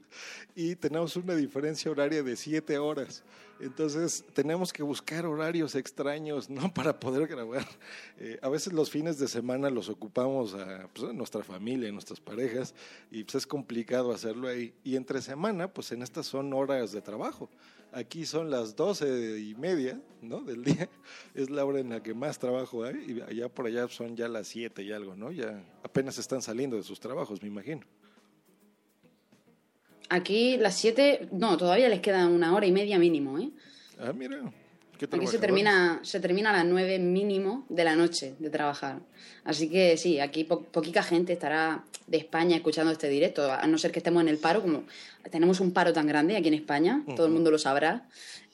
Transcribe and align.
y 0.54 0.76
tenemos 0.76 1.16
una 1.16 1.34
diferencia 1.34 1.90
horaria 1.90 2.22
de 2.22 2.36
siete 2.36 2.78
horas. 2.78 3.22
Entonces 3.60 4.24
tenemos 4.32 4.72
que 4.72 4.82
buscar 4.82 5.26
horarios 5.26 5.74
extraños, 5.74 6.48
¿no? 6.48 6.72
Para 6.74 6.98
poder 6.98 7.26
grabar. 7.26 7.66
Eh, 8.18 8.38
a 8.40 8.48
veces 8.48 8.72
los 8.72 8.90
fines 8.90 9.18
de 9.18 9.28
semana 9.28 9.68
los 9.68 9.88
ocupamos 9.88 10.54
a, 10.54 10.88
pues, 10.94 11.12
nuestra 11.12 11.42
familia, 11.42 11.90
a 11.90 11.92
nuestras 11.92 12.20
parejas, 12.20 12.74
y 13.10 13.22
pues 13.24 13.34
es 13.36 13.46
complicado 13.46 14.12
hacerlo 14.12 14.48
ahí. 14.48 14.72
Y 14.82 14.96
entre 14.96 15.20
semana, 15.20 15.68
pues 15.68 15.92
en 15.92 16.02
estas 16.02 16.26
son 16.26 16.52
horas 16.54 16.92
de 16.92 17.02
trabajo. 17.02 17.50
Aquí 17.92 18.24
son 18.24 18.50
las 18.50 18.76
doce 18.76 19.40
y 19.40 19.54
media, 19.56 20.00
¿no? 20.22 20.40
Del 20.40 20.64
día. 20.64 20.88
Es 21.34 21.50
la 21.50 21.64
hora 21.64 21.80
en 21.80 21.90
la 21.90 22.02
que 22.02 22.14
más 22.14 22.38
trabajo 22.38 22.84
hay, 22.84 22.96
y 22.96 23.20
allá 23.20 23.48
por 23.48 23.66
allá 23.66 23.88
son 23.88 24.16
ya 24.16 24.28
las 24.28 24.48
siete 24.48 24.82
y 24.82 24.92
algo, 24.92 25.16
¿no? 25.16 25.32
Ya 25.32 25.62
apenas 25.82 26.18
están 26.18 26.40
saliendo 26.40 26.76
de 26.76 26.82
sus 26.82 26.98
trabajos, 26.98 27.42
me 27.42 27.48
imagino. 27.48 27.82
Aquí 30.10 30.58
las 30.58 30.76
7, 30.76 31.28
no, 31.32 31.56
todavía 31.56 31.88
les 31.88 32.00
queda 32.00 32.26
una 32.26 32.54
hora 32.54 32.66
y 32.66 32.72
media 32.72 32.98
mínimo, 32.98 33.38
¿eh? 33.38 33.48
Ah, 33.98 34.12
mira. 34.12 34.38
qué 34.98 35.06
Aquí 35.06 35.26
se 35.26 35.38
termina, 35.38 36.00
se 36.02 36.20
termina 36.20 36.50
a 36.50 36.52
las 36.52 36.66
9 36.66 36.98
mínimo 36.98 37.64
de 37.70 37.84
la 37.84 37.96
noche 37.96 38.34
de 38.38 38.50
trabajar. 38.50 39.00
Así 39.44 39.70
que 39.70 39.96
sí, 39.96 40.20
aquí 40.20 40.44
po- 40.44 40.62
poquita 40.64 41.02
gente 41.02 41.32
estará 41.32 41.84
de 42.06 42.18
España 42.18 42.56
escuchando 42.56 42.92
este 42.92 43.08
directo, 43.08 43.50
a 43.50 43.66
no 43.66 43.78
ser 43.78 43.92
que 43.92 44.00
estemos 44.00 44.20
en 44.22 44.28
el 44.28 44.36
paro, 44.36 44.60
como 44.60 44.84
tenemos 45.30 45.60
un 45.60 45.72
paro 45.72 45.92
tan 45.94 46.06
grande 46.06 46.36
aquí 46.36 46.48
en 46.48 46.54
España, 46.54 47.02
todo 47.16 47.26
el 47.26 47.32
mundo 47.32 47.50
lo 47.50 47.58
sabrá. 47.58 48.06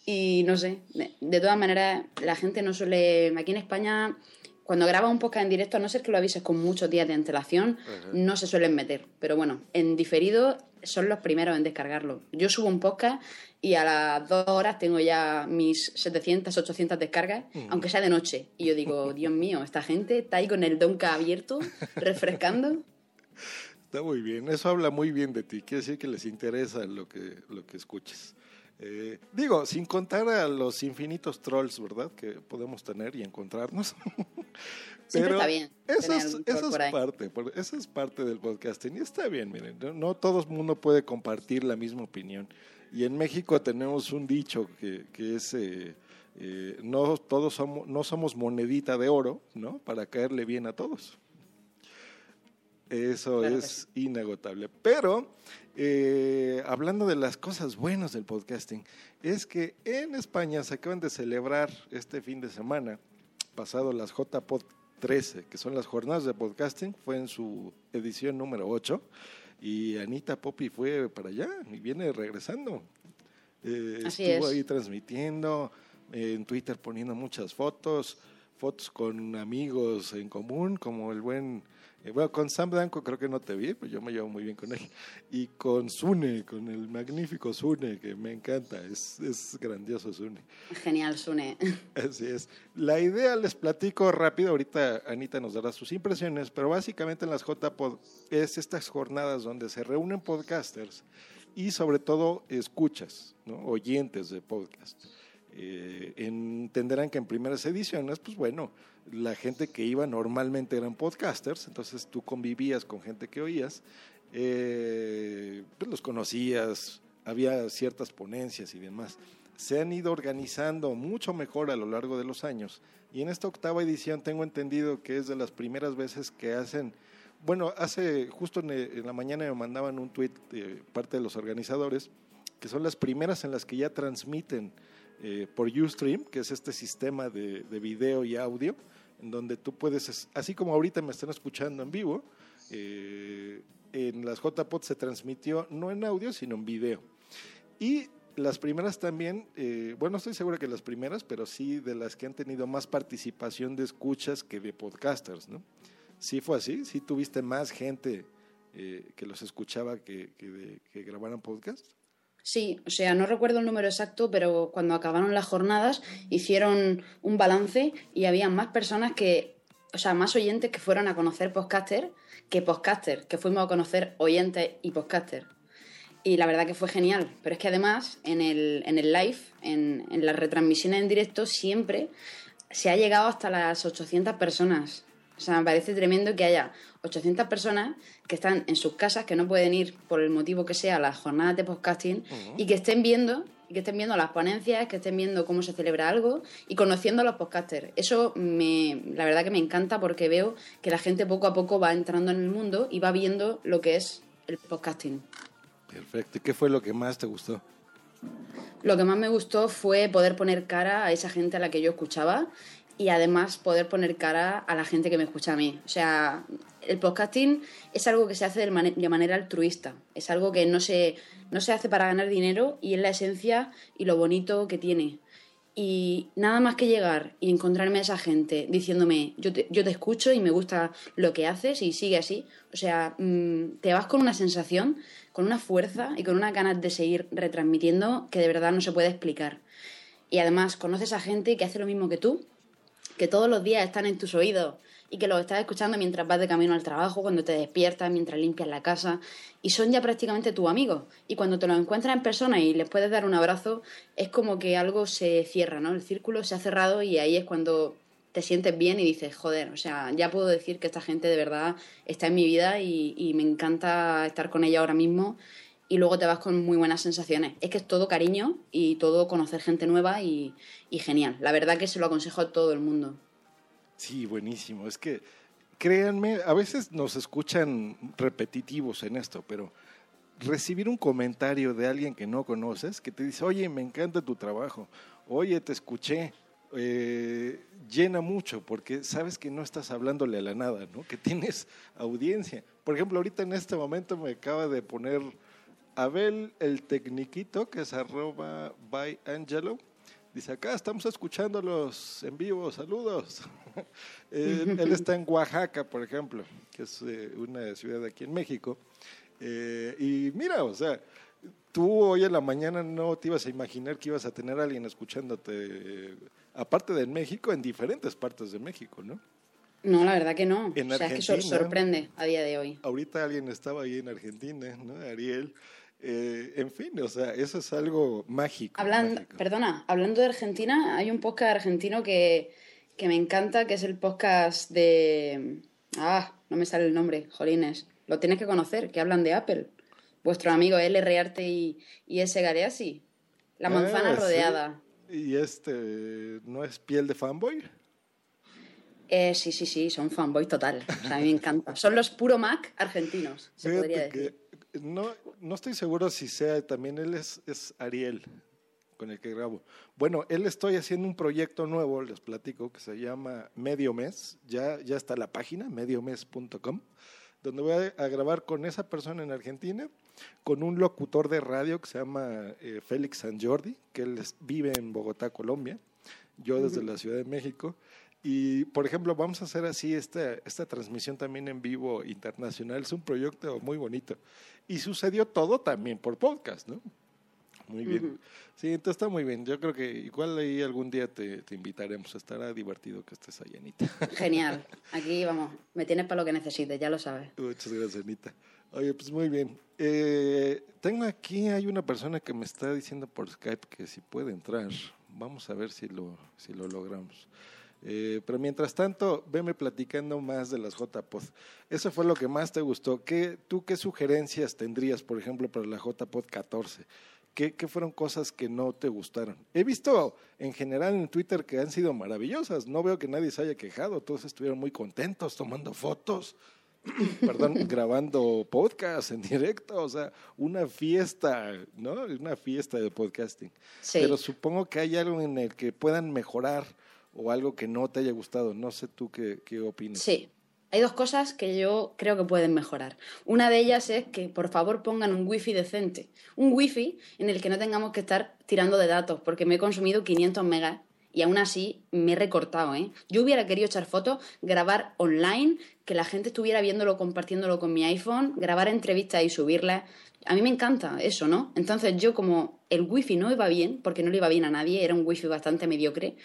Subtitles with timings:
[0.05, 3.35] Y no sé, de, de todas maneras, la gente no suele.
[3.37, 4.17] Aquí en España,
[4.63, 7.09] cuando grabas un podcast en directo, a no ser que lo avises con muchos días
[7.09, 7.77] de antelación,
[8.13, 9.05] no se suelen meter.
[9.19, 12.23] Pero bueno, en diferido son los primeros en descargarlo.
[12.33, 13.23] Yo subo un podcast
[13.61, 18.49] y a las dos horas tengo ya mis 700, 800 descargas, aunque sea de noche.
[18.57, 21.59] Y yo digo, Dios mío, esta gente está ahí con el donka abierto,
[21.97, 22.83] refrescando.
[23.85, 24.49] Está muy bien.
[24.49, 25.63] Eso habla muy bien de ti.
[25.63, 28.35] Quiere decir que les interesa lo que, lo que escuches.
[28.79, 32.11] Eh, digo, sin contar a los infinitos trolls, ¿verdad?
[32.13, 33.95] Que podemos tener y encontrarnos.
[35.09, 38.97] Siempre está bien Eso es, eso parte, eso es parte del podcasting.
[38.97, 42.49] Y está bien, miren, no, no todo el mundo puede compartir la misma opinión.
[42.93, 45.95] Y en México tenemos un dicho que, que es, eh,
[46.39, 49.79] eh, no todos somos, no somos monedita de oro, ¿no?
[49.79, 51.19] Para caerle bien a todos.
[52.89, 54.69] Eso Claro es inagotable.
[54.83, 55.35] Pero,
[55.77, 58.85] eh, hablando de las cosas buenas del podcasting,
[59.23, 62.99] es que en España se acaban de celebrar este fin de semana,
[63.55, 64.63] pasado las JPod
[65.01, 69.01] 13, que son las jornadas de podcasting, fue en su edición número 8,
[69.61, 72.83] y Anita Poppy fue para allá y viene regresando.
[73.63, 74.47] Eh, estuvo es.
[74.47, 75.73] ahí transmitiendo,
[76.13, 78.19] eh, en Twitter poniendo muchas fotos,
[78.57, 81.63] fotos con amigos en común, como el buen,
[82.07, 84.45] eh, bueno, con Sam Blanco creo que no te vi, pero yo me llevo muy
[84.45, 84.79] bien con él,
[85.31, 90.41] y con Sune, con el magnífico Sune, que me encanta, es, es grandioso Sune.
[90.85, 91.57] Genial, Sune.
[91.97, 92.49] Así es.
[92.77, 97.45] La idea les platico rápido, ahorita Anita nos dará sus impresiones, pero básicamente en las
[97.45, 97.99] JPod
[98.31, 101.03] es estas jornadas donde se reúnen podcasters
[101.57, 103.57] y sobre todo escuchas, ¿no?
[103.67, 105.03] oyentes de podcast.
[105.51, 108.71] Eh, entenderán que en primeras ediciones, pues bueno,
[109.13, 113.83] la gente que iba normalmente eran podcasters, entonces tú convivías con gente que oías,
[114.33, 119.19] eh, pues los conocías, había ciertas ponencias y demás.
[119.57, 122.83] Se han ido organizando mucho mejor a lo largo de los años
[123.13, 126.93] y en esta octava edición tengo entendido que es de las primeras veces que hacen,
[127.45, 132.11] bueno, hace justo en, la mañana me mandaban un tweet de parte de los organizadores,
[132.61, 134.73] que son las primeras en las que ya transmiten
[135.23, 138.77] eh, por Ustream, que es este sistema de video y audio,
[139.21, 142.25] en donde tú puedes, es- así como ahorita me están escuchando en vivo,
[142.71, 143.63] eh,
[143.93, 147.01] en las JPod se transmitió no en audio, sino en video.
[147.79, 152.17] Y las primeras también, eh, bueno, estoy seguro que las primeras, pero sí de las
[152.17, 155.63] que han tenido más participación de escuchas que de podcasters, ¿no?
[156.19, 158.25] Sí fue así, sí tuviste más gente
[158.75, 161.87] eh, que los escuchaba que, que, de- que grabaran podcast.
[162.49, 167.39] Sí, o sea, no recuerdo el número exacto, pero cuando acabaron las jornadas hicieron un
[167.39, 169.57] balance y había más personas que,
[169.93, 172.13] o sea, más oyentes que fueron a conocer podcaster
[172.49, 175.45] que podcaster, que fuimos a conocer oyentes y podcaster.
[176.23, 179.39] Y la verdad que fue genial, pero es que además en el, en el live,
[179.63, 182.11] en, en las retransmisiones en directo, siempre
[182.71, 185.05] se ha llegado hasta las 800 personas.
[185.37, 186.73] O sea, me parece tremendo que haya
[187.03, 190.75] 800 personas que están en sus casas, que no pueden ir por el motivo que
[190.75, 192.25] sea a las jornadas de podcasting
[192.57, 196.09] y que estén viendo que estén viendo las ponencias, que estén viendo cómo se celebra
[196.09, 197.89] algo y conociendo a los podcasters.
[197.97, 201.81] Eso me, la verdad que me encanta porque veo que la gente poco a poco
[201.81, 205.23] va entrando en el mundo y va viendo lo que es el podcasting.
[205.91, 206.39] Perfecto.
[206.39, 207.61] ¿Y qué fue lo que más te gustó?
[208.83, 211.81] Lo que más me gustó fue poder poner cara a esa gente a la que
[211.81, 212.47] yo escuchaba
[212.99, 215.79] y además poder poner cara a la gente que me escucha a mí.
[215.85, 216.45] O sea,
[216.83, 220.65] el podcasting es algo que se hace de, mane- de manera altruista, es algo que
[220.67, 221.17] no se,
[221.51, 225.19] no se hace para ganar dinero y es la esencia y lo bonito que tiene.
[225.79, 229.91] Y nada más que llegar y encontrarme a esa gente diciéndome, yo te, yo te
[229.91, 232.47] escucho y me gusta lo que haces y sigue así.
[232.73, 234.97] O sea, mm, te vas con una sensación,
[235.33, 238.93] con una fuerza y con unas ganas de seguir retransmitiendo que de verdad no se
[238.93, 239.59] puede explicar.
[240.31, 242.47] Y además conoces a gente que hace lo mismo que tú,
[243.17, 244.75] que todos los días están en tus oídos
[245.11, 248.41] y que los estás escuchando mientras vas de camino al trabajo, cuando te despiertas, mientras
[248.41, 249.21] limpias la casa,
[249.63, 251.03] y son ya prácticamente tus amigos.
[251.29, 253.83] Y cuando te los encuentras en persona y les puedes dar un abrazo,
[254.17, 255.91] es como que algo se cierra, ¿no?
[255.91, 257.95] El círculo se ha cerrado y ahí es cuando
[258.33, 261.37] te sientes bien y dices, joder, o sea, ya puedo decir que esta gente de
[261.37, 265.39] verdad está en mi vida y, y me encanta estar con ella ahora mismo.
[265.89, 267.55] Y luego te vas con muy buenas sensaciones.
[267.61, 270.55] Es que es todo cariño y todo conocer gente nueva y,
[270.91, 271.37] y genial.
[271.41, 273.15] La verdad que se lo aconsejo a todo el mundo.
[273.97, 274.87] Sí, buenísimo.
[274.87, 275.23] Es que,
[275.79, 279.73] créanme, a veces nos escuchan repetitivos en esto, pero
[280.41, 284.35] recibir un comentario de alguien que no conoces, que te dice, oye, me encanta tu
[284.35, 284.89] trabajo,
[285.29, 286.33] oye, te escuché,
[286.75, 291.07] eh, llena mucho, porque sabes que no estás hablándole a la nada, ¿no?
[291.07, 291.67] Que tienes
[291.97, 292.65] audiencia.
[292.85, 295.23] Por ejemplo, ahorita en este momento me acaba de poner
[295.97, 299.79] Abel el Tecniquito, que es arroba by Angelo.
[300.35, 303.41] Dice, acá estamos escuchándolos en vivo, saludos.
[304.31, 308.77] él, él está en Oaxaca, por ejemplo, que es eh, una ciudad aquí en México.
[309.41, 311.01] Eh, y mira, o sea,
[311.73, 314.65] tú hoy en la mañana no te ibas a imaginar que ibas a tener a
[314.65, 316.15] alguien escuchándote, eh,
[316.53, 319.19] aparte de en México, en diferentes partes de México, ¿no?
[319.83, 320.73] No, la verdad que no.
[320.75, 322.79] En o sea, es que sorprende a día de hoy.
[322.83, 324.97] Ahorita alguien estaba ahí en Argentina, ¿no?
[324.97, 325.55] Ariel.
[326.09, 328.81] Eh, en fin, o sea, eso es algo mágico.
[328.81, 329.37] Hablando, mágico.
[329.37, 332.53] perdona, hablando de Argentina, hay un podcast argentino que,
[332.97, 335.63] que me encanta, que es el podcast de...
[335.99, 337.89] Ah, no me sale el nombre, Jolines.
[338.07, 339.67] Lo tienes que conocer, que hablan de Apple.
[340.23, 341.19] Vuestro amigo L.
[341.19, 342.41] Arte y, y S.
[342.41, 343.03] Gareasi.
[343.59, 344.21] La manzana Ah, sí.
[344.21, 344.81] rodeada.
[345.11, 345.73] ¿Y este
[346.45, 347.65] no es piel de fanboy?
[349.09, 350.85] Eh, sí, sí, sí, son fanboy total.
[351.05, 351.75] O sea, a mí me encanta.
[351.77, 354.33] Son los puro Mac argentinos, se Fíjate podría decir.
[354.33, 354.46] que
[354.83, 355.09] no,
[355.41, 358.23] no estoy seguro si sea también él es, es Ariel
[358.97, 359.63] con el que grabo.
[359.97, 364.39] Bueno, él estoy haciendo un proyecto nuevo, les platico, que se llama Medio Mes.
[364.47, 366.81] Ya, ya está la página, mediomes.com,
[367.43, 369.89] donde voy a, a grabar con esa persona en Argentina,
[370.45, 374.35] con un locutor de radio que se llama eh, Félix San Jordi, que él es-
[374.41, 375.79] vive en Bogotá, Colombia,
[376.39, 377.75] yo desde la Ciudad de México.
[378.23, 382.83] Y, por ejemplo, vamos a hacer así esta, esta transmisión también en vivo internacional.
[382.83, 384.17] Es un proyecto muy bonito.
[384.69, 386.81] Y sucedió todo también por podcast, ¿no?
[387.69, 388.19] Muy bien.
[388.55, 389.45] Sí, entonces está muy bien.
[389.45, 392.15] Yo creo que igual ahí algún día te, te invitaremos.
[392.15, 393.87] Estará divertido que estés allá, Anita.
[394.13, 394.65] Genial.
[394.93, 397.31] Aquí, vamos, me tienes para lo que necesites, ya lo sabes.
[397.37, 398.33] Muchas gracias, Anita.
[398.73, 399.59] Oye, pues muy bien.
[399.79, 404.33] Eh, tengo aquí, hay una persona que me está diciendo por Skype que si puede
[404.33, 404.69] entrar.
[405.09, 407.27] Vamos a ver si lo, si lo logramos.
[407.83, 411.23] Eh, pero mientras tanto, veme platicando más de las JPod.
[411.71, 413.05] Eso fue lo que más te gustó.
[413.05, 416.85] ¿Qué, ¿Tú qué sugerencias tendrías, por ejemplo, para la JPod 14?
[417.35, 419.37] ¿Qué, ¿Qué fueron cosas que no te gustaron?
[419.53, 422.67] He visto en general en Twitter que han sido maravillosas.
[422.67, 424.01] No veo que nadie se haya quejado.
[424.01, 426.35] Todos estuvieron muy contentos tomando fotos
[427.21, 432.05] perdón, grabando podcast en directo, o sea, una fiesta, ¿no?
[432.05, 433.51] Una fiesta de podcasting.
[433.81, 433.99] Sí.
[434.01, 436.67] Pero supongo que hay algo en el que puedan mejorar
[437.17, 438.55] o algo que no te haya gustado.
[438.55, 440.01] No sé tú qué, opinas.
[440.01, 440.29] Sí.
[440.73, 442.97] Hay dos cosas que yo creo que pueden mejorar.
[443.25, 446.09] Una de ellas es que por favor pongan un wifi decente.
[446.35, 449.59] Un wifi en el que no tengamos que estar tirando de datos, porque me he
[449.59, 450.81] consumido 500 megas
[451.17, 452.91] Y aún así me he recortado, ¿eh?
[453.09, 455.57] Yo hubiera querido echar fotos, grabar online,
[455.87, 459.85] que la gente estuviera viéndolo, compartiéndolo con mi iPhone, grabar entrevistas y subirlas.
[460.27, 461.53] A mí me encanta eso, ¿no?
[461.55, 464.85] Entonces yo como el wifi no iba bien, porque no le iba bien a nadie,
[464.85, 466.17] era un wifi bastante mediocre,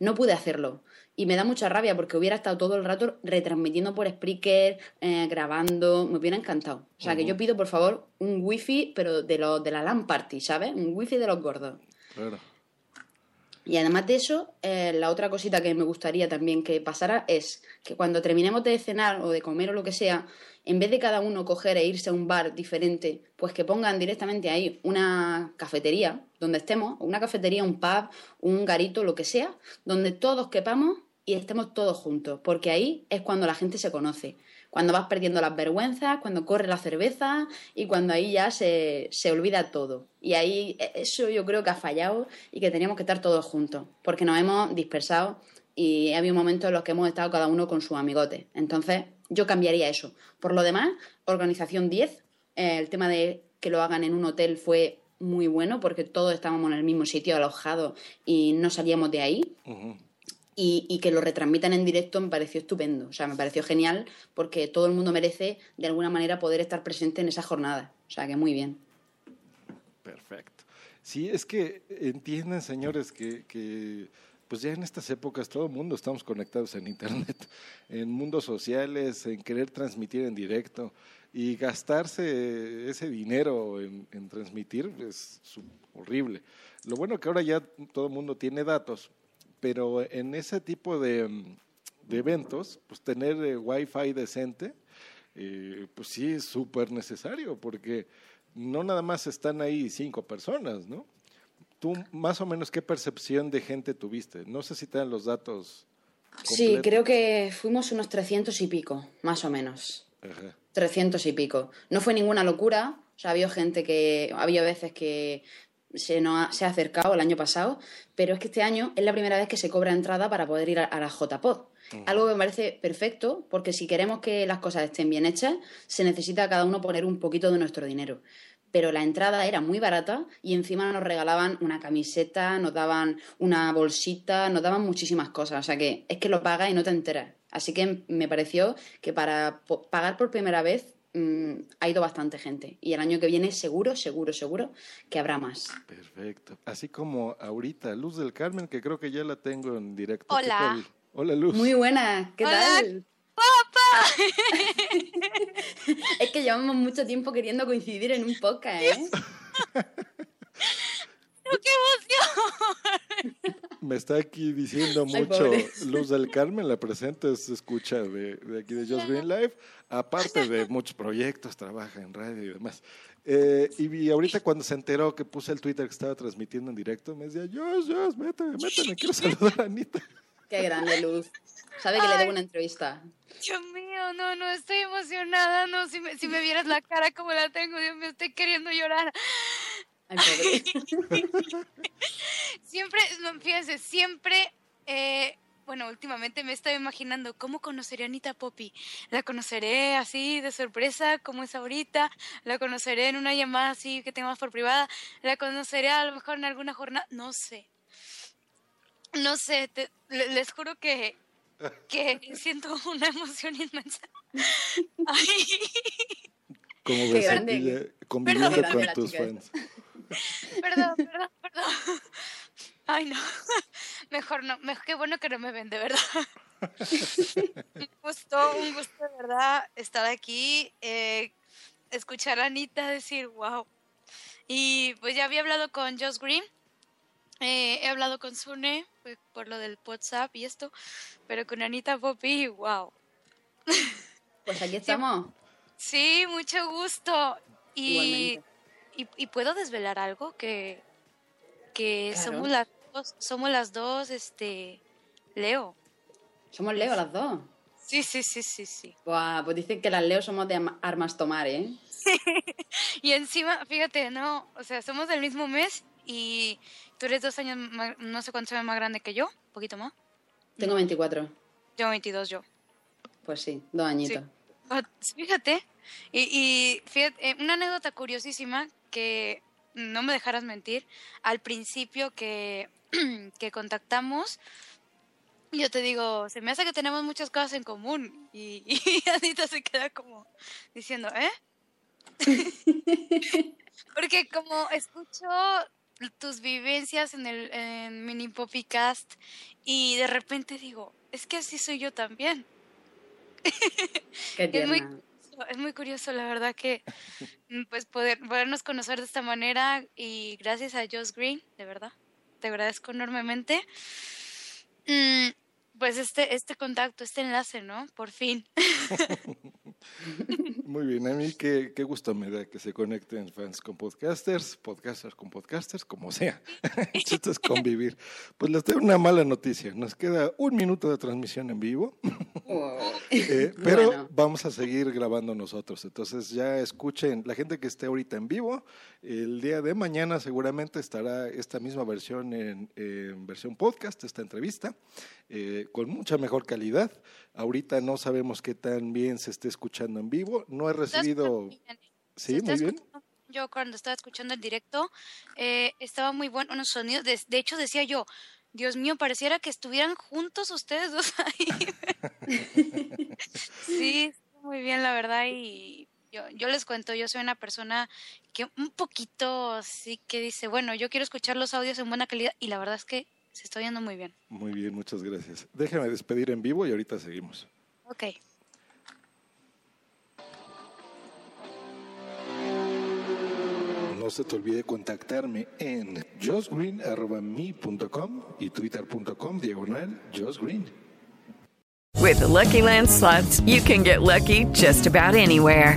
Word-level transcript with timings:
no 0.00 0.16
pude 0.16 0.32
hacerlo. 0.32 0.82
Y 1.14 1.26
me 1.26 1.36
da 1.36 1.44
mucha 1.44 1.68
rabia 1.68 1.94
porque 1.94 2.16
hubiera 2.16 2.36
estado 2.36 2.56
todo 2.56 2.76
el 2.76 2.84
rato 2.84 3.18
retransmitiendo 3.22 3.94
por 3.94 4.08
Spreaker, 4.08 4.78
eh, 5.00 5.26
grabando, 5.28 6.08
me 6.10 6.18
hubiera 6.18 6.36
encantado. 6.36 6.86
O 6.98 7.02
sea, 7.02 7.14
que 7.14 7.26
yo 7.26 7.36
pido 7.36 7.56
por 7.56 7.66
favor 7.66 8.08
un 8.18 8.40
wifi, 8.42 8.92
pero 8.96 9.22
de, 9.22 9.38
los 9.38 9.62
de 9.62 9.70
la 9.70 9.82
LAN 9.82 10.06
party, 10.06 10.40
¿sabes? 10.40 10.74
Un 10.74 10.94
wifi 10.94 11.18
de 11.18 11.26
los 11.26 11.40
gordos. 11.40 11.74
Claro. 12.14 12.38
Y 13.70 13.76
además 13.76 14.04
de 14.08 14.16
eso, 14.16 14.52
eh, 14.62 14.92
la 14.92 15.10
otra 15.10 15.30
cosita 15.30 15.62
que 15.62 15.76
me 15.76 15.84
gustaría 15.84 16.28
también 16.28 16.64
que 16.64 16.80
pasara 16.80 17.24
es 17.28 17.62
que 17.84 17.94
cuando 17.94 18.20
terminemos 18.20 18.64
de 18.64 18.76
cenar 18.80 19.20
o 19.20 19.30
de 19.30 19.40
comer 19.40 19.70
o 19.70 19.72
lo 19.72 19.84
que 19.84 19.92
sea, 19.92 20.26
en 20.64 20.80
vez 20.80 20.90
de 20.90 20.98
cada 20.98 21.20
uno 21.20 21.44
coger 21.44 21.76
e 21.76 21.86
irse 21.86 22.10
a 22.10 22.12
un 22.12 22.26
bar 22.26 22.56
diferente, 22.56 23.22
pues 23.36 23.52
que 23.52 23.64
pongan 23.64 24.00
directamente 24.00 24.50
ahí 24.50 24.80
una 24.82 25.54
cafetería 25.56 26.26
donde 26.40 26.58
estemos, 26.58 26.96
una 26.98 27.20
cafetería, 27.20 27.62
un 27.62 27.78
pub, 27.78 28.08
un 28.40 28.64
garito, 28.64 29.04
lo 29.04 29.14
que 29.14 29.22
sea, 29.22 29.56
donde 29.84 30.10
todos 30.10 30.48
quepamos 30.48 30.98
y 31.24 31.34
estemos 31.34 31.72
todos 31.72 31.96
juntos, 31.96 32.40
porque 32.42 32.72
ahí 32.72 33.06
es 33.08 33.20
cuando 33.20 33.46
la 33.46 33.54
gente 33.54 33.78
se 33.78 33.92
conoce, 33.92 34.36
cuando 34.70 34.92
vas 34.92 35.06
perdiendo 35.08 35.40
las 35.40 35.54
vergüenzas, 35.54 36.20
cuando 36.20 36.46
corre 36.46 36.68
la 36.68 36.78
cerveza 36.78 37.48
y 37.74 37.86
cuando 37.86 38.14
ahí 38.14 38.32
ya 38.32 38.50
se, 38.50 39.08
se 39.10 39.30
olvida 39.32 39.70
todo. 39.70 40.06
Y 40.20 40.34
ahí 40.34 40.76
eh, 40.78 40.92
eso 40.94 41.28
yo 41.28 41.44
creo 41.44 41.62
que 41.62 41.70
ha 41.70 41.74
fallado 41.74 42.28
y 42.52 42.60
que 42.60 42.70
teníamos 42.70 42.96
que 42.96 43.02
estar 43.02 43.20
todos 43.20 43.44
juntos, 43.44 43.86
porque 44.02 44.24
nos 44.24 44.38
hemos 44.38 44.74
dispersado 44.74 45.40
y 45.74 46.12
ha 46.12 46.18
habido 46.18 46.34
momentos 46.34 46.68
en 46.68 46.74
los 46.74 46.82
que 46.82 46.92
hemos 46.92 47.08
estado 47.08 47.30
cada 47.30 47.46
uno 47.46 47.66
con 47.68 47.80
su 47.80 47.96
amigote. 47.96 48.48
Entonces, 48.54 49.04
yo 49.28 49.46
cambiaría 49.46 49.88
eso. 49.88 50.14
Por 50.38 50.54
lo 50.54 50.62
demás, 50.62 50.90
organización 51.24 51.90
10, 51.90 52.24
eh, 52.56 52.78
el 52.78 52.88
tema 52.88 53.08
de 53.08 53.44
que 53.60 53.70
lo 53.70 53.82
hagan 53.82 54.04
en 54.04 54.14
un 54.14 54.24
hotel 54.24 54.56
fue 54.56 55.00
muy 55.18 55.46
bueno 55.46 55.80
porque 55.80 56.04
todos 56.04 56.32
estábamos 56.32 56.72
en 56.72 56.78
el 56.78 56.84
mismo 56.84 57.06
sitio 57.06 57.36
alojados 57.36 57.98
y 58.24 58.54
no 58.54 58.70
salíamos 58.70 59.10
de 59.10 59.20
ahí. 59.20 59.56
Y, 60.56 60.98
que 61.00 61.10
lo 61.10 61.22
retransmitan 61.22 61.72
en 61.72 61.86
directo 61.86 62.20
me 62.20 62.28
pareció 62.28 62.60
estupendo. 62.60 63.08
O 63.08 63.12
sea, 63.14 63.26
me 63.26 63.34
pareció 63.34 63.62
genial 63.62 64.04
porque 64.34 64.68
todo 64.68 64.86
el 64.86 64.92
mundo 64.92 65.10
merece 65.10 65.58
de 65.78 65.86
alguna 65.86 66.10
manera 66.10 66.38
poder 66.38 66.60
estar 66.60 66.82
presente 66.82 67.22
en 67.22 67.28
esa 67.28 67.40
jornada. 67.40 67.94
O 68.08 68.10
sea, 68.10 68.26
que 68.26 68.36
muy 68.36 68.52
bien. 68.52 68.76
Perfecto. 70.02 70.64
Sí, 71.02 71.30
es 71.30 71.46
que 71.46 71.82
entienden, 71.88 72.60
señores, 72.60 73.10
que, 73.10 74.08
pues 74.48 74.62
ya 74.62 74.72
en 74.72 74.82
estas 74.82 75.08
épocas 75.08 75.48
todo 75.48 75.66
el 75.66 75.72
mundo 75.72 75.94
estamos 75.94 76.22
conectados 76.22 76.74
en 76.74 76.88
Internet, 76.88 77.48
en 77.88 78.10
mundos 78.10 78.44
sociales, 78.44 79.24
en 79.26 79.42
querer 79.42 79.70
transmitir 79.70 80.24
en 80.26 80.34
directo 80.34 80.92
y 81.32 81.56
gastarse 81.56 82.90
ese 82.90 83.08
dinero 83.08 83.80
en, 83.80 84.06
en 84.12 84.28
transmitir 84.28 84.92
es 85.00 85.40
horrible. 85.94 86.42
Lo 86.84 86.96
bueno 86.96 87.18
que 87.18 87.28
ahora 87.28 87.42
ya 87.42 87.60
todo 87.92 88.06
el 88.06 88.12
mundo 88.12 88.36
tiene 88.36 88.64
datos, 88.64 89.10
pero 89.60 90.02
en 90.10 90.34
ese 90.34 90.60
tipo 90.60 90.98
de, 90.98 91.28
mm, 91.28 91.56
de 92.08 92.18
eventos, 92.18 92.80
pues 92.86 93.00
tener 93.00 93.36
eh, 93.44 93.56
wifi 93.56 94.12
decente, 94.12 94.74
eh, 95.34 95.86
pues 95.94 96.08
sí 96.08 96.32
es 96.32 96.44
súper 96.44 96.90
necesario, 96.90 97.56
porque 97.56 98.06
no 98.54 98.82
nada 98.82 99.02
más 99.02 99.26
están 99.26 99.60
ahí 99.60 99.88
cinco 99.88 100.22
personas, 100.22 100.88
¿no? 100.88 101.06
Tú, 101.78 101.94
más 102.10 102.40
o 102.40 102.46
menos, 102.46 102.70
¿qué 102.70 102.82
percepción 102.82 103.50
de 103.50 103.60
gente 103.60 103.94
tuviste? 103.94 104.44
No 104.46 104.62
sé 104.62 104.74
si 104.74 104.86
te 104.86 104.98
dan 104.98 105.08
los 105.08 105.24
datos. 105.24 105.86
Sí, 106.44 106.74
completos. 106.74 106.82
creo 106.82 107.04
que 107.04 107.52
fuimos 107.52 107.92
unos 107.92 108.08
300 108.08 108.60
y 108.60 108.66
pico, 108.66 109.06
más 109.22 109.44
o 109.44 109.50
menos. 109.50 110.06
Ajá. 110.20 110.56
300 110.72 111.24
y 111.26 111.32
pico. 111.32 111.70
No 111.88 112.00
fue 112.00 112.14
ninguna 112.14 112.44
locura. 112.44 113.00
O 113.16 113.18
sea, 113.18 113.32
había 113.32 113.48
gente 113.48 113.82
que. 113.82 114.32
Había 114.36 114.62
veces 114.62 114.92
que 114.92 115.42
se, 115.94 116.20
nos 116.20 116.48
ha, 116.48 116.52
se 116.52 116.64
ha 116.64 116.68
acercado 116.68 117.14
el 117.14 117.20
año 117.20 117.36
pasado, 117.36 117.78
pero 118.14 118.34
es 118.34 118.40
que 118.40 118.48
este 118.48 118.62
año 118.62 118.92
es 118.96 119.04
la 119.04 119.12
primera 119.12 119.36
vez 119.36 119.48
que 119.48 119.56
se 119.56 119.70
cobra 119.70 119.92
entrada 119.92 120.28
para 120.30 120.46
poder 120.46 120.68
ir 120.68 120.78
a, 120.80 120.84
a 120.84 121.00
la 121.00 121.08
JPod. 121.08 121.70
Algo 122.06 122.26
que 122.26 122.32
me 122.34 122.38
parece 122.38 122.78
perfecto, 122.80 123.46
porque 123.50 123.72
si 123.72 123.86
queremos 123.86 124.20
que 124.20 124.46
las 124.46 124.58
cosas 124.58 124.84
estén 124.84 125.10
bien 125.10 125.26
hechas, 125.26 125.54
se 125.86 126.04
necesita 126.04 126.48
cada 126.48 126.64
uno 126.64 126.80
poner 126.80 127.04
un 127.04 127.18
poquito 127.18 127.50
de 127.50 127.58
nuestro 127.58 127.84
dinero. 127.86 128.22
Pero 128.70 128.92
la 128.92 129.02
entrada 129.02 129.44
era 129.46 129.60
muy 129.60 129.80
barata 129.80 130.24
y 130.42 130.54
encima 130.54 130.92
nos 130.92 131.02
regalaban 131.02 131.58
una 131.60 131.80
camiseta, 131.80 132.58
nos 132.60 132.72
daban 132.72 133.20
una 133.38 133.72
bolsita, 133.72 134.48
nos 134.48 134.62
daban 134.62 134.82
muchísimas 134.82 135.30
cosas. 135.30 135.60
O 135.60 135.62
sea 135.64 135.76
que 135.76 136.04
es 136.08 136.18
que 136.18 136.28
lo 136.28 136.42
pagas 136.42 136.70
y 136.70 136.74
no 136.74 136.84
te 136.84 136.90
enteras. 136.90 137.34
Así 137.50 137.74
que 137.74 138.04
me 138.06 138.28
pareció 138.28 138.76
que 139.00 139.12
para 139.12 139.62
pagar 139.90 140.16
por 140.16 140.30
primera 140.30 140.62
vez 140.62 140.94
mm, 141.14 141.52
ha 141.80 141.88
ido 141.88 142.00
bastante 142.00 142.38
gente. 142.38 142.78
Y 142.80 142.92
el 142.92 143.00
año 143.00 143.20
que 143.20 143.26
viene 143.26 143.52
seguro, 143.52 143.96
seguro, 143.96 144.32
seguro 144.32 144.72
que 145.08 145.18
habrá 145.18 145.38
más. 145.38 145.68
Perfecto. 145.86 146.58
Así 146.64 146.88
como 146.88 147.36
ahorita, 147.40 147.94
Luz 147.94 148.16
del 148.16 148.32
Carmen, 148.32 148.68
que 148.68 148.80
creo 148.80 148.98
que 148.98 149.10
ya 149.10 149.24
la 149.24 149.36
tengo 149.36 149.76
en 149.76 149.96
directo. 149.96 150.26
¿Qué 150.28 150.44
Hola. 150.44 150.58
tal? 150.58 150.86
Hola, 151.12 151.34
Luz. 151.34 151.54
Muy 151.54 151.74
buena, 151.74 152.32
¿qué 152.36 152.46
Hola, 152.46 152.60
tal? 152.60 153.04
es 156.20 156.30
que 156.30 156.42
llevamos 156.42 156.76
mucho 156.76 157.06
tiempo 157.06 157.32
queriendo 157.32 157.66
coincidir 157.66 158.12
en 158.12 158.24
un 158.24 158.38
podcast, 158.38 158.82
¿eh? 158.82 159.10
¡Qué 161.50 161.70
emoción! 161.80 163.36
Me 163.80 163.96
está 163.96 164.16
aquí 164.16 164.52
diciendo 164.52 165.06
mucho. 165.06 165.50
Luz 165.86 166.10
del 166.10 166.30
Carmen, 166.30 166.68
la 166.68 166.78
presente 166.78 167.34
se 167.36 167.54
escucha 167.54 168.02
de, 168.02 168.36
de 168.36 168.60
aquí 168.60 168.74
de 168.74 168.86
Just 168.86 169.08
Green 169.08 169.26
Live, 169.26 169.56
aparte 169.88 170.48
de 170.48 170.66
muchos 170.66 170.94
proyectos, 170.94 171.56
trabaja 171.56 172.00
en 172.00 172.12
radio 172.12 172.42
y 172.42 172.48
demás. 172.48 172.82
Eh, 173.24 173.70
y, 173.78 173.94
y 173.96 174.10
ahorita 174.10 174.40
cuando 174.40 174.64
se 174.64 174.74
enteró 174.74 175.14
que 175.14 175.24
puse 175.24 175.52
el 175.52 175.60
Twitter 175.60 175.86
que 175.86 175.92
estaba 175.92 176.14
transmitiendo 176.14 176.70
en 176.70 176.76
directo, 176.76 177.14
me 177.14 177.26
decía, 177.28 177.48
Jos, 177.52 177.86
Jos, 177.86 178.16
méteme, 178.16 178.56
méteme, 178.62 178.96
quiero 178.96 179.12
saludar 179.12 179.60
a 179.60 179.64
Anita. 179.64 180.00
Qué 180.48 180.62
grande 180.62 181.00
luz. 181.00 181.30
Sabe 181.82 181.98
que 182.00 182.08
le 182.08 182.16
debo 182.18 182.30
una 182.30 182.40
entrevista. 182.40 183.02
Dios 183.42 183.62
mío, 183.72 184.12
no, 184.14 184.36
no, 184.36 184.50
estoy 184.50 184.78
emocionada. 184.78 185.66
No, 185.66 185.88
si 185.88 186.00
me, 186.00 186.18
si 186.18 186.28
me 186.28 186.40
vieras 186.40 186.66
la 186.66 186.82
cara 186.82 187.10
como 187.12 187.32
la 187.32 187.48
tengo, 187.48 187.78
Dios 187.78 187.96
mío, 187.96 188.08
estoy 188.10 188.32
queriendo 188.32 188.70
llorar. 188.70 189.12
Ay. 190.10 190.62
Siempre, 192.64 193.00
no, 193.20 193.38
fíjense, 193.40 193.78
siempre, 193.78 194.52
eh, 194.86 195.36
bueno, 195.66 195.88
últimamente 195.88 196.44
me 196.44 196.52
estaba 196.52 196.74
imaginando 196.76 197.34
cómo 197.34 197.60
conoceré 197.60 198.04
a 198.04 198.06
Anita 198.06 198.34
Poppy. 198.34 198.72
La 199.10 199.22
conoceré 199.22 199.96
así 199.96 200.40
de 200.40 200.52
sorpresa, 200.52 201.18
como 201.18 201.42
es 201.42 201.54
ahorita. 201.54 202.10
La 202.44 202.58
conoceré 202.58 203.08
en 203.08 203.16
una 203.16 203.34
llamada 203.34 203.70
así 203.70 204.02
que 204.02 204.12
tengamos 204.12 204.38
por 204.38 204.50
privada. 204.50 204.88
La 205.22 205.36
conoceré 205.36 205.88
a 205.90 206.04
lo 206.04 206.12
mejor 206.14 206.38
en 206.38 206.44
alguna 206.44 206.74
jornada. 206.74 207.06
No 207.10 207.32
sé. 207.32 207.66
No 209.14 209.36
sé, 209.36 209.68
te- 209.68 209.90
le- 210.08 210.28
les 210.32 210.52
juro 210.52 210.76
que, 210.76 211.16
que 211.88 212.20
siento 212.34 212.74
una 212.86 213.08
emoción 213.08 213.54
inmensa. 213.56 214.08
Ay, 215.06 215.46
Como 216.84 217.02
aquí 217.04 217.12
ya 217.12 217.20
conviviendo 218.08 218.62
con 218.72 218.86
tus 218.94 219.16
fans. 219.16 219.50
Perdón, 220.60 220.94
perdón, 220.96 221.30
perdón. 221.40 222.00
Ay, 222.86 223.04
no. 223.06 223.16
Mejor 224.10 224.44
no. 224.44 224.58
Mejor, 224.58 224.84
qué 224.84 224.94
bueno 224.94 225.18
que 225.18 225.28
no 225.28 225.38
me 225.38 225.52
ven, 225.52 225.70
de 225.70 225.78
verdad. 225.78 225.98
un 227.74 227.88
gusto, 228.02 228.56
un 228.56 228.74
gusto 228.74 229.02
de 229.02 229.16
verdad 229.16 229.68
estar 229.76 230.04
aquí, 230.06 230.72
eh, 230.80 231.32
escuchar 231.90 232.38
a 232.40 232.46
Anita 232.46 232.88
decir, 232.88 233.28
wow. 233.28 233.66
Y 234.48 234.94
pues 235.00 235.14
ya 235.14 235.24
había 235.24 235.40
hablado 235.40 235.70
con 235.70 235.98
Josh 235.98 236.18
Green, 236.18 236.42
eh, 237.40 237.80
he 237.82 237.88
hablado 237.88 238.18
con 238.18 238.34
Sune 238.36 238.86
pues, 239.02 239.16
por 239.32 239.48
lo 239.48 239.58
del 239.58 239.78
WhatsApp 239.86 240.34
y 240.36 240.44
esto, 240.44 240.70
pero 241.26 241.46
con 241.46 241.62
Anita 241.62 241.96
Poppy, 241.98 242.48
wow. 242.48 242.92
Pues 244.44 244.60
aquí 244.60 244.76
estamos. 244.76 245.26
Sí, 245.76 246.26
mucho 246.28 246.70
gusto. 246.70 247.38
Y, 247.74 248.32
Igualmente. 248.32 248.49
Y, 249.02 249.08
y 249.16 249.26
puedo 249.28 249.54
desvelar 249.54 249.98
algo 249.98 250.36
que, 250.36 250.82
que 251.74 252.10
Claro. 252.14 252.32
somos 252.32 252.48
las 252.48 252.68
dos, 252.92 253.14
somos 253.18 253.50
las 253.50 253.72
dos, 253.72 254.10
este, 254.10 254.80
Leo. 255.34 255.74
Somos 256.50 256.74
Leo 256.74 256.94
las 256.96 257.12
dos. 257.12 257.40
Sí, 257.86 258.02
sí, 258.02 258.22
sí, 258.22 258.42
sí, 258.42 258.66
sí. 258.66 258.94
Buah, 259.04 259.42
pues 259.44 259.56
dicen 259.56 259.80
que 259.82 259.90
las 259.90 260.02
Leo 260.02 260.22
somos 260.22 260.46
de 260.48 260.60
armas 260.82 261.16
tomar, 261.16 261.46
¿eh? 261.46 261.68
Y 263.02 263.12
encima, 263.12 263.64
fíjate, 263.66 264.10
no, 264.10 264.48
o 264.54 264.62
sea, 264.62 264.80
somos 264.82 265.08
del 265.08 265.20
mismo 265.20 265.48
mes 265.48 265.84
y 266.06 266.58
tú 266.98 267.06
eres 267.06 267.22
dos 267.22 267.38
años, 267.38 267.56
más- 267.56 267.96
no 267.98 268.22
sé 268.22 268.30
cuántos 268.32 268.52
años 268.52 268.64
más 268.64 268.76
grande 268.76 269.00
que 269.00 269.12
yo, 269.14 269.26
un 269.26 269.52
poquito 269.52 269.76
más. 269.76 269.92
Tengo 270.56 270.74
24. 270.74 271.28
Yo 271.76 271.88
22, 271.90 272.28
yo. 272.28 272.42
Pues 273.24 273.40
sí, 273.40 273.62
dos 273.72 273.86
añitos. 273.86 274.22
Ah, 274.68 274.82
Fíjate, 275.16 275.66
y, 276.12 276.20
y 276.30 276.82
fíjate, 276.86 277.30
eh, 277.30 277.36
una 277.40 277.54
anécdota 277.54 277.90
curiosísima 277.92 278.68
que 278.90 279.42
no 279.74 280.02
me 280.02 280.12
dejarás 280.12 280.44
mentir, 280.44 280.86
al 281.22 281.40
principio 281.40 282.12
que 282.14 282.68
que 283.38 283.50
contactamos, 283.50 284.40
yo 285.52 285.70
te 285.70 285.80
digo, 285.80 286.28
se 286.28 286.40
me 286.40 286.50
hace 286.50 286.64
que 286.64 286.72
tenemos 286.72 287.02
muchas 287.02 287.30
cosas 287.30 287.54
en 287.54 287.64
común. 287.64 288.28
Y, 288.32 288.62
y 289.04 289.08
Anita 289.10 289.46
se 289.46 289.62
queda 289.62 289.90
como 289.90 290.26
diciendo, 290.74 291.08
¿eh? 291.14 291.30
Porque 293.94 294.28
como 294.28 294.68
escucho 294.70 295.26
tus 296.18 296.40
vivencias 296.40 297.14
en 297.14 297.26
el 297.26 297.50
en 297.52 298.06
Mini 298.06 298.28
Poppycast 298.28 299.14
y 299.64 299.96
de 299.96 300.06
repente 300.06 300.58
digo, 300.58 300.92
es 301.12 301.26
que 301.26 301.38
así 301.38 301.58
soy 301.58 301.78
yo 301.78 301.92
también. 301.92 302.44
Qué 304.36 304.50
Es 304.52 304.68
muy. 304.68 304.82
Es 305.48 305.58
muy 305.58 305.72
curioso, 305.72 306.12
la 306.12 306.24
verdad, 306.24 306.54
que 306.54 306.82
mm, 307.48 307.64
pues 307.68 307.86
poder, 307.86 308.18
podernos 308.20 308.62
conocer 308.62 308.98
de 308.98 309.06
esta 309.06 309.22
manera 309.22 309.84
y 309.96 310.36
gracias 310.36 310.74
a 310.74 310.84
Josh 310.90 311.12
Green, 311.14 311.42
de 311.56 311.64
verdad, 311.64 311.92
te 312.40 312.48
agradezco 312.48 312.90
enormemente. 312.90 313.60
Mm, 314.86 315.28
pues 315.78 315.96
este, 315.96 316.34
este 316.34 316.56
contacto, 316.56 317.04
este 317.04 317.22
enlace, 317.22 317.62
¿no? 317.62 317.86
Por 317.94 318.10
fin. 318.10 318.46
Muy 320.70 320.86
bien, 320.86 321.04
a 321.08 321.14
mí 321.14 321.32
qué, 321.32 321.72
qué 321.74 321.82
gusto 321.82 322.14
me 322.14 322.30
da 322.30 322.44
que 322.44 322.60
se 322.60 322.72
conecten 322.72 323.28
fans 323.32 323.60
con 323.60 323.76
podcasters, 323.76 324.56
podcasters 324.56 325.16
con 325.16 325.28
podcasters, 325.28 325.84
como 325.84 326.12
sea. 326.12 326.40
Chiste 326.94 327.28
es 327.28 327.40
convivir. 327.40 327.96
Pues 328.38 328.52
les 328.52 328.62
tengo 328.62 328.78
una 328.78 328.96
mala 328.96 329.24
noticia. 329.24 329.74
Nos 329.74 329.96
queda 329.96 330.30
un 330.38 330.54
minuto 330.54 330.88
de 330.88 330.96
transmisión 330.96 331.50
en 331.50 331.58
vivo, 331.58 331.98
Oh. 332.44 332.78
eh, 333.10 333.52
pero 333.64 333.86
Bueno. 333.86 334.08
vamos 334.14 334.44
a 334.44 334.52
seguir 334.52 334.92
grabando 334.92 335.34
nosotros. 335.34 335.84
Entonces 335.84 336.30
ya 336.30 336.60
escuchen, 336.60 337.24
la 337.26 337.34
gente 337.34 337.58
que 337.58 337.66
esté 337.66 337.86
ahorita 337.86 338.16
en 338.16 338.28
vivo, 338.28 338.64
el 339.02 339.40
día 339.40 339.62
de 339.62 339.74
mañana 339.74 340.20
seguramente 340.20 340.78
estará 340.78 341.28
esta 341.28 341.58
misma 341.58 341.82
versión 341.82 342.32
en, 342.32 342.70
en 342.76 343.26
versión 343.26 343.56
podcast, 343.56 344.04
esta 344.04 344.22
entrevista, 344.22 344.76
eh, 345.28 345.66
con 345.72 345.90
mucha 345.90 346.16
mejor 346.16 346.46
calidad. 346.46 346.92
Ahorita 347.34 347.80
no 347.80 347.96
sabemos 347.96 348.42
qué 348.42 348.54
tan 348.54 348.92
bien 348.92 349.18
se 349.18 349.30
esté 349.30 349.48
escuchando 349.48 350.00
en 350.00 350.10
vivo. 350.10 350.44
No 350.48 350.68
he 350.68 350.72
recibido... 350.72 351.48
Sí, 352.16 352.32
muy 352.34 352.42
bien. 352.42 352.54
escuchando- 352.74 353.02
Yo 353.28 353.48
cuando 353.48 353.76
estaba 353.76 353.94
escuchando 353.94 354.34
el 354.34 354.40
directo, 354.40 354.90
eh, 355.36 355.72
estaba 355.78 356.12
muy 356.12 356.28
bueno 356.28 356.52
unos 356.52 356.68
sonidos. 356.68 357.04
De, 357.04 357.18
de 357.28 357.38
hecho, 357.38 357.56
decía 357.56 357.84
yo, 357.84 358.04
Dios 358.52 358.76
mío, 358.76 358.96
pareciera 358.96 359.38
que 359.38 359.48
estuvieran 359.50 359.94
juntos 359.94 360.50
ustedes 360.50 360.90
dos 360.92 361.12
ahí. 361.18 361.46
sí, 363.66 364.12
muy 364.42 364.60
bien, 364.62 364.82
la 364.82 364.92
verdad. 364.92 365.26
Y 365.30 365.88
yo, 366.12 366.28
yo 366.30 366.48
les 366.48 366.64
cuento, 366.64 366.94
yo 366.94 367.06
soy 367.08 367.20
una 367.20 367.36
persona 367.36 367.88
que 368.32 368.48
un 368.58 368.70
poquito 368.70 369.62
sí 369.62 370.00
que 370.08 370.20
dice, 370.20 370.48
bueno, 370.48 370.74
yo 370.74 370.90
quiero 370.90 371.04
escuchar 371.04 371.36
los 371.36 371.54
audios 371.54 371.78
en 371.78 371.88
buena 371.88 372.06
calidad. 372.06 372.34
Y 372.40 372.48
la 372.48 372.58
verdad 372.58 372.74
es 372.74 372.84
que 372.84 373.06
se 373.32 373.44
está 373.44 373.60
oyendo 373.60 373.80
muy 373.80 373.96
bien. 373.96 374.12
Muy 374.28 374.52
bien, 374.52 374.74
muchas 374.74 375.02
gracias. 375.02 375.46
Déjame 375.54 375.88
despedir 375.88 376.30
en 376.30 376.42
vivo 376.42 376.66
y 376.66 376.70
ahorita 376.70 376.98
seguimos. 376.98 377.48
Ok. 377.84 378.04
No 383.98 384.10
se 384.10 384.24
te 384.24 384.36
olvide 384.36 384.64
contactarme 384.64 385.46
en 385.58 386.04
josgreen.me.com 386.20 388.22
y 388.40 388.50
twitter.com 388.50 389.40
diagonal 389.40 390.00
josgreen. 390.12 390.66
With 392.00 392.20
the 392.20 392.26
Lucky 392.26 392.62
Land 392.62 392.88
slots, 392.88 393.40
you 393.40 393.60
can 393.60 393.82
get 393.82 394.00
lucky 394.00 394.46
just 394.52 394.86
about 394.86 395.14
anywhere. 395.14 395.76